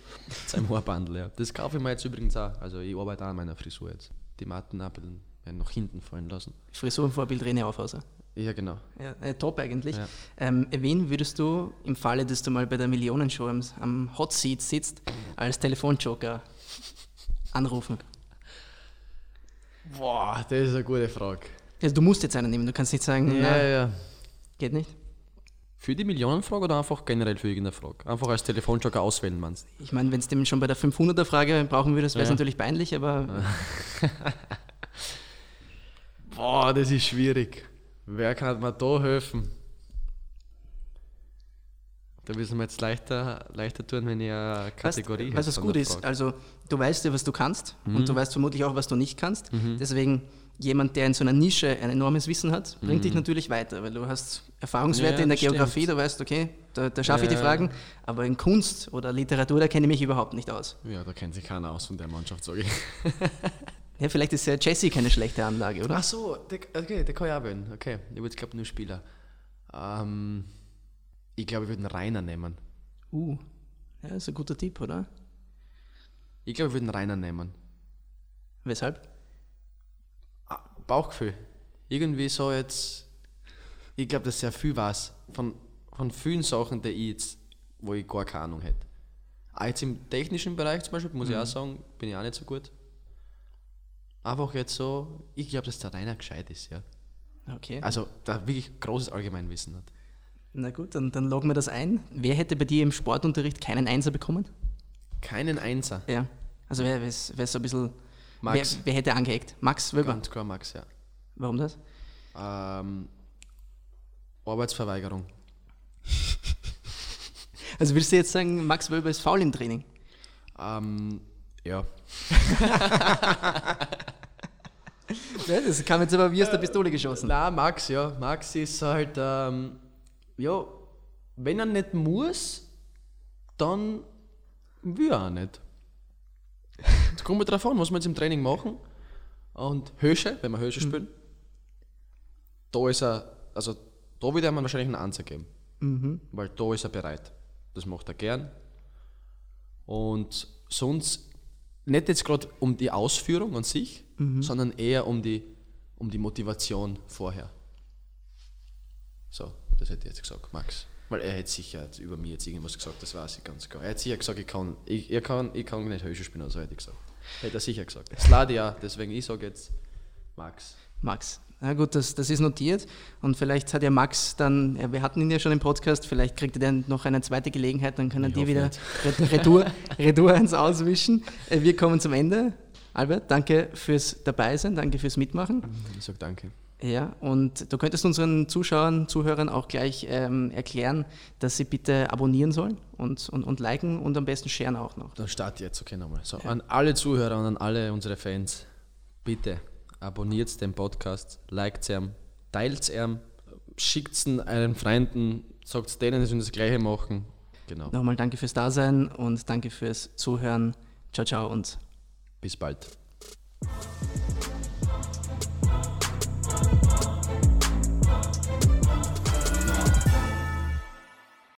Sein 0.46 0.68
Haarbandel, 0.68 1.16
ja. 1.16 1.30
Das 1.36 1.52
kaufe 1.54 1.76
ich 1.76 1.82
mir 1.82 1.90
jetzt 1.90 2.04
übrigens 2.04 2.36
auch. 2.36 2.52
Also 2.60 2.80
ich 2.80 2.96
arbeite 2.96 3.24
auch 3.24 3.28
an 3.28 3.36
meiner 3.36 3.56
Frisur 3.56 3.90
jetzt. 3.90 4.10
Die 4.40 4.46
Matten 4.46 4.78
bisschen 4.78 5.20
werden 5.44 5.58
nach 5.58 5.70
hinten 5.70 6.00
fallen 6.00 6.28
lassen. 6.28 6.52
Frisurenvorbild 6.72 7.42
René 7.42 7.64
Aufhauser. 7.64 8.02
Ja, 8.36 8.52
genau. 8.52 8.78
Ja, 8.98 9.14
äh, 9.20 9.34
top 9.34 9.58
eigentlich. 9.58 9.96
Ja. 9.96 10.08
Ähm, 10.38 10.66
wen 10.70 11.10
würdest 11.10 11.38
du 11.38 11.72
im 11.84 11.96
Falle, 11.96 12.24
dass 12.24 12.42
du 12.42 12.50
mal 12.50 12.66
bei 12.66 12.76
der 12.76 12.88
Millionenshow 12.88 13.48
am, 13.48 13.60
am 13.80 14.16
Hot 14.18 14.32
Seat 14.32 14.62
sitzt, 14.62 15.02
als 15.36 15.58
Telefonjoker 15.58 16.40
anrufen? 17.52 17.98
Boah, 19.98 20.44
das 20.48 20.68
ist 20.68 20.74
eine 20.74 20.84
gute 20.84 21.08
Frage. 21.08 21.40
Also 21.82 21.94
du 21.94 22.02
musst 22.02 22.22
jetzt 22.22 22.36
einen 22.36 22.50
nehmen, 22.50 22.66
du 22.66 22.72
kannst 22.72 22.92
nicht 22.92 23.02
sagen, 23.02 23.34
Ja, 23.34 23.40
nein, 23.50 23.70
ja. 23.70 23.90
geht 24.58 24.72
nicht. 24.72 24.88
Für 25.82 25.96
die 25.96 26.04
Millionenfrage 26.04 26.64
oder 26.64 26.76
einfach 26.76 27.06
generell 27.06 27.38
für 27.38 27.48
irgendeine 27.48 27.72
Frage? 27.72 28.04
Einfach 28.06 28.28
als 28.28 28.42
Telefonjoker 28.42 29.00
auswählen, 29.00 29.40
meinst 29.40 29.66
du? 29.78 29.84
Ich 29.84 29.92
meine, 29.92 30.12
wenn 30.12 30.20
es 30.20 30.28
dem 30.28 30.44
schon 30.44 30.60
bei 30.60 30.66
der 30.66 30.76
500er-Frage 30.76 31.66
brauchen 31.70 31.94
würdest, 31.94 32.16
wäre 32.16 32.24
es 32.24 32.28
Ja. 32.28 32.34
natürlich 32.34 32.58
peinlich, 32.58 32.94
aber 32.94 33.26
Boah, 36.36 36.74
das 36.74 36.90
ist 36.90 37.06
schwierig. 37.06 37.64
Wer 38.04 38.34
kann 38.34 38.60
mir 38.60 38.72
da 38.72 39.00
helfen? 39.00 39.50
Da 42.26 42.34
müssen 42.34 42.58
wir 42.58 42.64
jetzt 42.64 42.80
leichter, 42.82 43.46
leichter 43.54 43.86
tun, 43.86 44.04
wenn 44.06 44.20
ich 44.20 44.30
eine 44.30 44.66
weißt, 44.66 44.76
Kategorie 44.76 45.28
weißt, 45.34 45.36
was 45.38 45.46
hätte 45.46 45.54
von 45.54 45.66
gut 45.68 45.76
ist? 45.76 46.04
Also 46.04 46.34
du 46.68 46.78
weißt 46.78 47.06
ja, 47.06 47.12
was 47.14 47.24
du 47.24 47.32
kannst 47.32 47.74
Mhm. 47.86 47.96
und 47.96 48.08
du 48.08 48.14
weißt 48.14 48.32
vermutlich 48.32 48.64
auch, 48.64 48.74
was 48.74 48.86
du 48.86 48.96
nicht 48.96 49.16
kannst. 49.18 49.50
Deswegen 49.80 50.22
jemand, 50.62 50.94
der 50.94 51.06
in 51.06 51.14
so 51.14 51.24
einer 51.24 51.32
Nische 51.32 51.68
ein 51.80 51.90
enormes 51.90 52.28
Wissen 52.28 52.52
hat, 52.52 52.78
bringt 52.80 53.04
dich 53.04 53.14
natürlich 53.14 53.48
weiter, 53.50 53.82
weil 53.82 53.92
du 53.92 54.06
hast 54.06 54.42
Erfahrungswerte 54.60 55.14
Mhm. 55.14 55.18
Ja, 55.18 55.22
in 55.24 55.28
der 55.30 55.36
stimmt. 55.36 55.52
Geografie, 55.52 55.86
du 55.86 55.96
weißt, 55.96 56.20
okay, 56.20 56.50
da, 56.74 56.90
da 56.90 57.02
schaffe 57.02 57.24
ich 57.24 57.28
die 57.30 57.34
Ja. 57.34 57.40
Fragen, 57.40 57.70
aber 58.04 58.24
in 58.26 58.36
Kunst 58.36 58.92
oder 58.92 59.12
Literatur, 59.12 59.58
da 59.58 59.68
kenne 59.68 59.86
ich 59.86 59.88
mich 59.88 60.02
überhaupt 60.02 60.34
nicht 60.34 60.50
aus. 60.50 60.76
Ja, 60.84 61.02
da 61.02 61.12
kennt 61.12 61.34
sich 61.34 61.44
keiner 61.44 61.70
aus 61.72 61.86
von 61.86 61.96
der 61.96 62.08
Mannschaft, 62.08 62.44
sage 62.44 62.60
ich. 62.60 62.66
Ja, 63.98 64.08
vielleicht 64.08 64.32
ist 64.32 64.46
ja 64.46 64.56
Jesse 64.58 64.88
keine 64.88 65.10
schlechte 65.10 65.44
Anlage, 65.44 65.84
oder? 65.84 65.96
Ach 65.98 66.02
so, 66.02 66.34
der, 66.50 66.58
okay, 66.74 67.04
der 67.04 67.12
kann 67.14 67.26
ich 67.28 67.32
auch 67.34 67.44
wählen. 67.44 67.70
Okay, 67.74 67.98
ich 68.14 68.22
würde, 68.22 68.34
glaube 68.34 68.56
nur 68.56 68.64
Spieler. 68.64 69.02
Ähm, 69.74 70.46
ich 71.36 71.46
glaube, 71.46 71.64
ich 71.66 71.68
würde 71.68 71.80
einen 71.82 71.90
Rainer 71.94 72.22
nehmen. 72.22 72.56
Uh, 73.12 73.36
ja, 74.02 74.14
ist 74.16 74.26
ein 74.26 74.32
guter 74.34 74.56
Tipp, 74.56 74.80
oder? 74.80 75.04
Ich 76.46 76.54
glaube, 76.54 76.68
ich 76.68 76.72
würde 76.72 76.84
einen 76.84 76.94
Rainer 76.96 77.16
nehmen. 77.16 77.52
Weshalb? 78.64 79.06
Bauchgefühl. 80.90 81.34
Irgendwie 81.88 82.28
so 82.28 82.50
jetzt. 82.50 83.06
Ich 83.94 84.08
glaube, 84.08 84.24
dass 84.24 84.40
sehr 84.40 84.50
viel 84.50 84.74
was 84.74 85.12
von, 85.32 85.54
von 85.92 86.10
vielen 86.10 86.42
Sachen, 86.42 86.82
die 86.82 86.88
ich 86.88 87.08
jetzt, 87.10 87.38
wo 87.78 87.94
ich 87.94 88.06
gar 88.08 88.24
keine 88.24 88.44
Ahnung 88.44 88.60
hätte. 88.60 88.86
Auch 89.54 89.66
jetzt 89.66 89.82
im 89.82 90.08
technischen 90.10 90.56
Bereich 90.56 90.82
zum 90.82 90.92
Beispiel, 90.92 91.12
muss 91.12 91.28
ich 91.28 91.36
auch 91.36 91.46
sagen, 91.46 91.80
bin 91.98 92.08
ich 92.08 92.16
auch 92.16 92.22
nicht 92.22 92.34
so 92.34 92.44
gut. 92.44 92.72
Einfach 94.24 94.52
jetzt 94.54 94.74
so, 94.74 95.22
ich 95.36 95.50
glaube, 95.50 95.66
dass 95.66 95.78
der 95.78 95.94
Rainer 95.94 96.16
gescheit 96.16 96.50
ist, 96.50 96.70
ja. 96.70 96.82
Okay. 97.54 97.80
Also 97.82 98.08
da 98.24 98.40
wirklich 98.40 98.80
großes 98.80 99.10
Allgemeinwissen 99.10 99.76
hat. 99.76 99.84
Na 100.52 100.70
gut, 100.70 100.96
dann, 100.96 101.12
dann 101.12 101.28
loggen 101.28 101.48
wir 101.48 101.54
das 101.54 101.68
ein. 101.68 102.02
Wer 102.10 102.34
hätte 102.34 102.56
bei 102.56 102.64
dir 102.64 102.82
im 102.82 102.90
Sportunterricht 102.90 103.60
keinen 103.60 103.86
Einser 103.86 104.10
bekommen? 104.10 104.48
Keinen 105.20 105.58
Einser. 105.58 106.02
Ja. 106.08 106.26
Also 106.68 106.82
wer, 106.82 107.00
wer, 107.00 107.00
wer 107.02 107.44
ist 107.44 107.52
so 107.52 107.58
ein 107.58 107.62
bisschen. 107.62 107.90
Max. 108.40 108.76
Wer, 108.78 108.86
wer 108.86 108.94
hätte 108.94 109.14
angeeckt? 109.14 109.54
Max 109.60 109.94
Wöber. 109.94 110.12
Ganz 110.12 110.30
klar 110.30 110.44
Max, 110.44 110.72
ja. 110.72 110.82
Warum 111.36 111.56
das? 111.56 111.78
Ähm, 112.36 113.08
Arbeitsverweigerung. 114.44 115.24
Also 117.78 117.94
willst 117.94 118.12
du 118.12 118.16
jetzt 118.16 118.32
sagen, 118.32 118.66
Max 118.66 118.90
Wöber 118.90 119.08
ist 119.08 119.20
faul 119.20 119.40
im 119.40 119.52
Training? 119.52 119.84
Ähm, 120.58 121.20
ja. 121.64 121.86
Ja, 125.46 125.60
das 125.60 125.84
kam 125.84 126.00
jetzt 126.02 126.14
aber 126.14 126.30
wie 126.30 126.42
aus 126.42 126.50
der 126.50 126.58
Pistole 126.58 126.90
geschossen. 126.90 127.28
Na, 127.28 127.50
Max, 127.50 127.88
ja. 127.88 128.12
Max 128.20 128.54
ist 128.54 128.80
halt, 128.82 129.14
ähm, 129.16 129.78
ja, 130.36 130.64
wenn 131.36 131.58
er 131.58 131.66
nicht 131.66 131.94
muss, 131.94 132.68
dann 133.56 134.00
will 134.82 135.10
er 135.10 135.26
auch 135.26 135.30
nicht. 135.30 135.60
Es 137.14 137.24
kommt 137.24 137.48
drauf 137.48 137.66
an, 137.66 137.78
was 137.78 137.90
wir 137.90 137.96
jetzt 137.96 138.06
im 138.06 138.14
Training 138.14 138.42
machen. 138.42 138.76
Und 139.54 139.92
Hösche, 139.98 140.38
wenn 140.42 140.52
wir 140.52 140.58
Hösche 140.58 140.80
spielen, 140.80 141.08
da 142.72 142.88
ist 142.88 143.02
er, 143.02 143.36
also 143.54 143.76
da 144.20 144.34
wird 144.34 144.44
er 144.44 144.52
mir 144.52 144.62
wahrscheinlich 144.62 144.86
einen 144.86 144.94
Ansatz 144.94 145.26
geben. 145.26 145.46
Weil 146.32 146.48
da 146.50 146.72
ist 146.74 146.84
er 146.84 146.90
bereit. 146.90 147.32
Das 147.74 147.86
macht 147.86 148.08
er 148.08 148.14
gern. 148.14 148.50
Und 149.86 150.46
sonst 150.68 151.28
nicht 151.84 152.08
jetzt 152.08 152.24
gerade 152.24 152.48
um 152.60 152.76
die 152.76 152.90
Ausführung 152.90 153.56
an 153.56 153.64
sich, 153.64 154.04
sondern 154.42 154.72
eher 154.72 155.06
um 155.06 155.22
die, 155.22 155.42
um 155.96 156.10
die 156.10 156.18
Motivation 156.18 156.98
vorher. 157.06 157.50
So, 159.30 159.52
das 159.78 159.88
hätte 159.90 160.08
ich 160.08 160.14
jetzt 160.14 160.22
gesagt, 160.22 160.52
Max. 160.52 160.86
Weil 161.10 161.20
er 161.20 161.32
hätte 161.32 161.50
sicher 161.50 161.86
über 161.98 162.16
mich 162.16 162.30
jetzt 162.30 162.46
irgendwas 162.46 162.78
gesagt, 162.78 163.02
das 163.02 163.14
weiß 163.14 163.38
ich 163.38 163.44
ganz 163.44 163.68
klar. 163.68 163.82
Er 163.84 163.90
hat 163.90 163.98
sicher 163.98 164.16
gesagt, 164.16 164.38
ich 164.38 164.46
kann, 164.46 164.76
ich, 164.86 165.10
ich 165.10 165.22
kann, 165.22 165.50
ich 165.52 165.66
kann 165.66 165.86
nicht 165.88 166.04
Hösche 166.04 166.24
spielen, 166.24 166.42
also 166.42 166.60
hätte 166.60 166.72
ich 166.72 166.78
gesagt. 166.78 166.96
Hätte 167.42 167.56
er 167.56 167.60
sicher 167.60 167.84
gesagt. 167.84 168.08
Sladi 168.18 168.54
ja, 168.54 168.76
deswegen 168.80 169.12
ich 169.12 169.24
sage 169.26 169.46
jetzt 169.46 169.70
Max. 170.36 170.76
Max. 171.02 171.40
Na 171.62 171.74
gut, 171.74 171.94
das, 171.94 172.14
das 172.14 172.30
ist 172.30 172.40
notiert. 172.40 172.86
Und 173.20 173.36
vielleicht 173.36 173.74
hat 173.74 173.82
ja 173.82 173.90
Max 173.90 174.34
dann, 174.36 174.76
ja, 174.76 174.90
wir 174.92 175.02
hatten 175.02 175.20
ihn 175.20 175.30
ja 175.30 175.38
schon 175.38 175.52
im 175.52 175.58
Podcast, 175.60 176.06
vielleicht 176.06 176.36
kriegt 176.36 176.56
er 176.56 176.60
dann 176.60 176.84
noch 176.86 177.04
eine 177.04 177.20
zweite 177.20 177.50
Gelegenheit, 177.50 177.98
dann 177.98 178.08
können 178.08 178.30
Ich 178.30 178.34
die 178.34 178.46
wieder 178.46 178.64
nicht. 178.68 178.80
Re- 179.04 179.30
Retour, 179.32 179.66
Retour 179.98 180.32
eins 180.32 180.54
auswischen. 180.54 181.22
Äh, 181.50 181.60
Wir 181.60 181.76
kommen 181.76 182.00
zum 182.00 182.12
Ende. 182.14 182.54
Albert, 182.94 183.30
danke 183.30 183.68
fürs 183.74 184.16
Dabeisein, 184.24 184.74
danke 184.74 184.98
fürs 184.98 185.16
Mitmachen. 185.16 185.62
Ich 185.98 186.04
sage 186.04 186.18
danke. 186.18 186.50
Ja, 186.82 187.14
und 187.20 187.72
du 187.72 187.78
könntest 187.78 188.04
unseren 188.04 188.48
Zuschauern, 188.48 189.08
Zuhörern 189.08 189.48
auch 189.48 189.68
gleich 189.68 190.06
ähm, 190.08 190.50
erklären, 190.50 191.04
dass 191.38 191.56
sie 191.56 191.64
bitte 191.64 192.10
abonnieren 192.10 192.52
sollen 192.52 192.78
und, 192.96 193.28
und, 193.28 193.44
und 193.44 193.60
liken 193.60 194.00
und 194.00 194.16
am 194.16 194.24
besten 194.24 194.48
sharen 194.48 194.76
auch 194.76 194.96
noch. 194.96 195.14
Dann 195.14 195.28
starte 195.28 195.56
ich 195.56 195.68
jetzt, 195.68 195.80
okay, 195.82 195.96
nochmal. 195.96 196.20
So, 196.22 196.38
an 196.38 196.62
alle 196.68 196.94
Zuhörer 196.94 197.38
und 197.38 197.46
an 197.46 197.56
alle 197.56 197.92
unsere 197.92 198.16
Fans, 198.16 198.66
bitte 199.24 199.60
abonniert 200.00 200.60
den 200.60 200.72
Podcast, 200.72 201.38
liked 201.50 201.88
ihn, 201.90 202.14
teilt 202.52 202.88
ihn, 202.88 203.20
schickt 203.76 204.26
ihn 204.26 204.40
einen 204.40 204.74
Freunden, 204.74 205.44
sagt 205.64 206.00
denen, 206.00 206.20
dass 206.20 206.30
sie 206.30 206.38
das 206.38 206.50
Gleiche 206.50 206.78
machen. 206.78 207.26
Genau. 207.66 207.90
Nochmal 207.92 208.16
danke 208.16 208.36
fürs 208.36 208.54
Dasein 208.54 209.08
und 209.08 209.48
danke 209.48 209.70
fürs 209.70 210.10
Zuhören. 210.16 210.74
Ciao, 211.12 211.24
ciao 211.24 211.46
und 211.48 211.78
Bis 212.40 212.56
bald. 212.56 212.86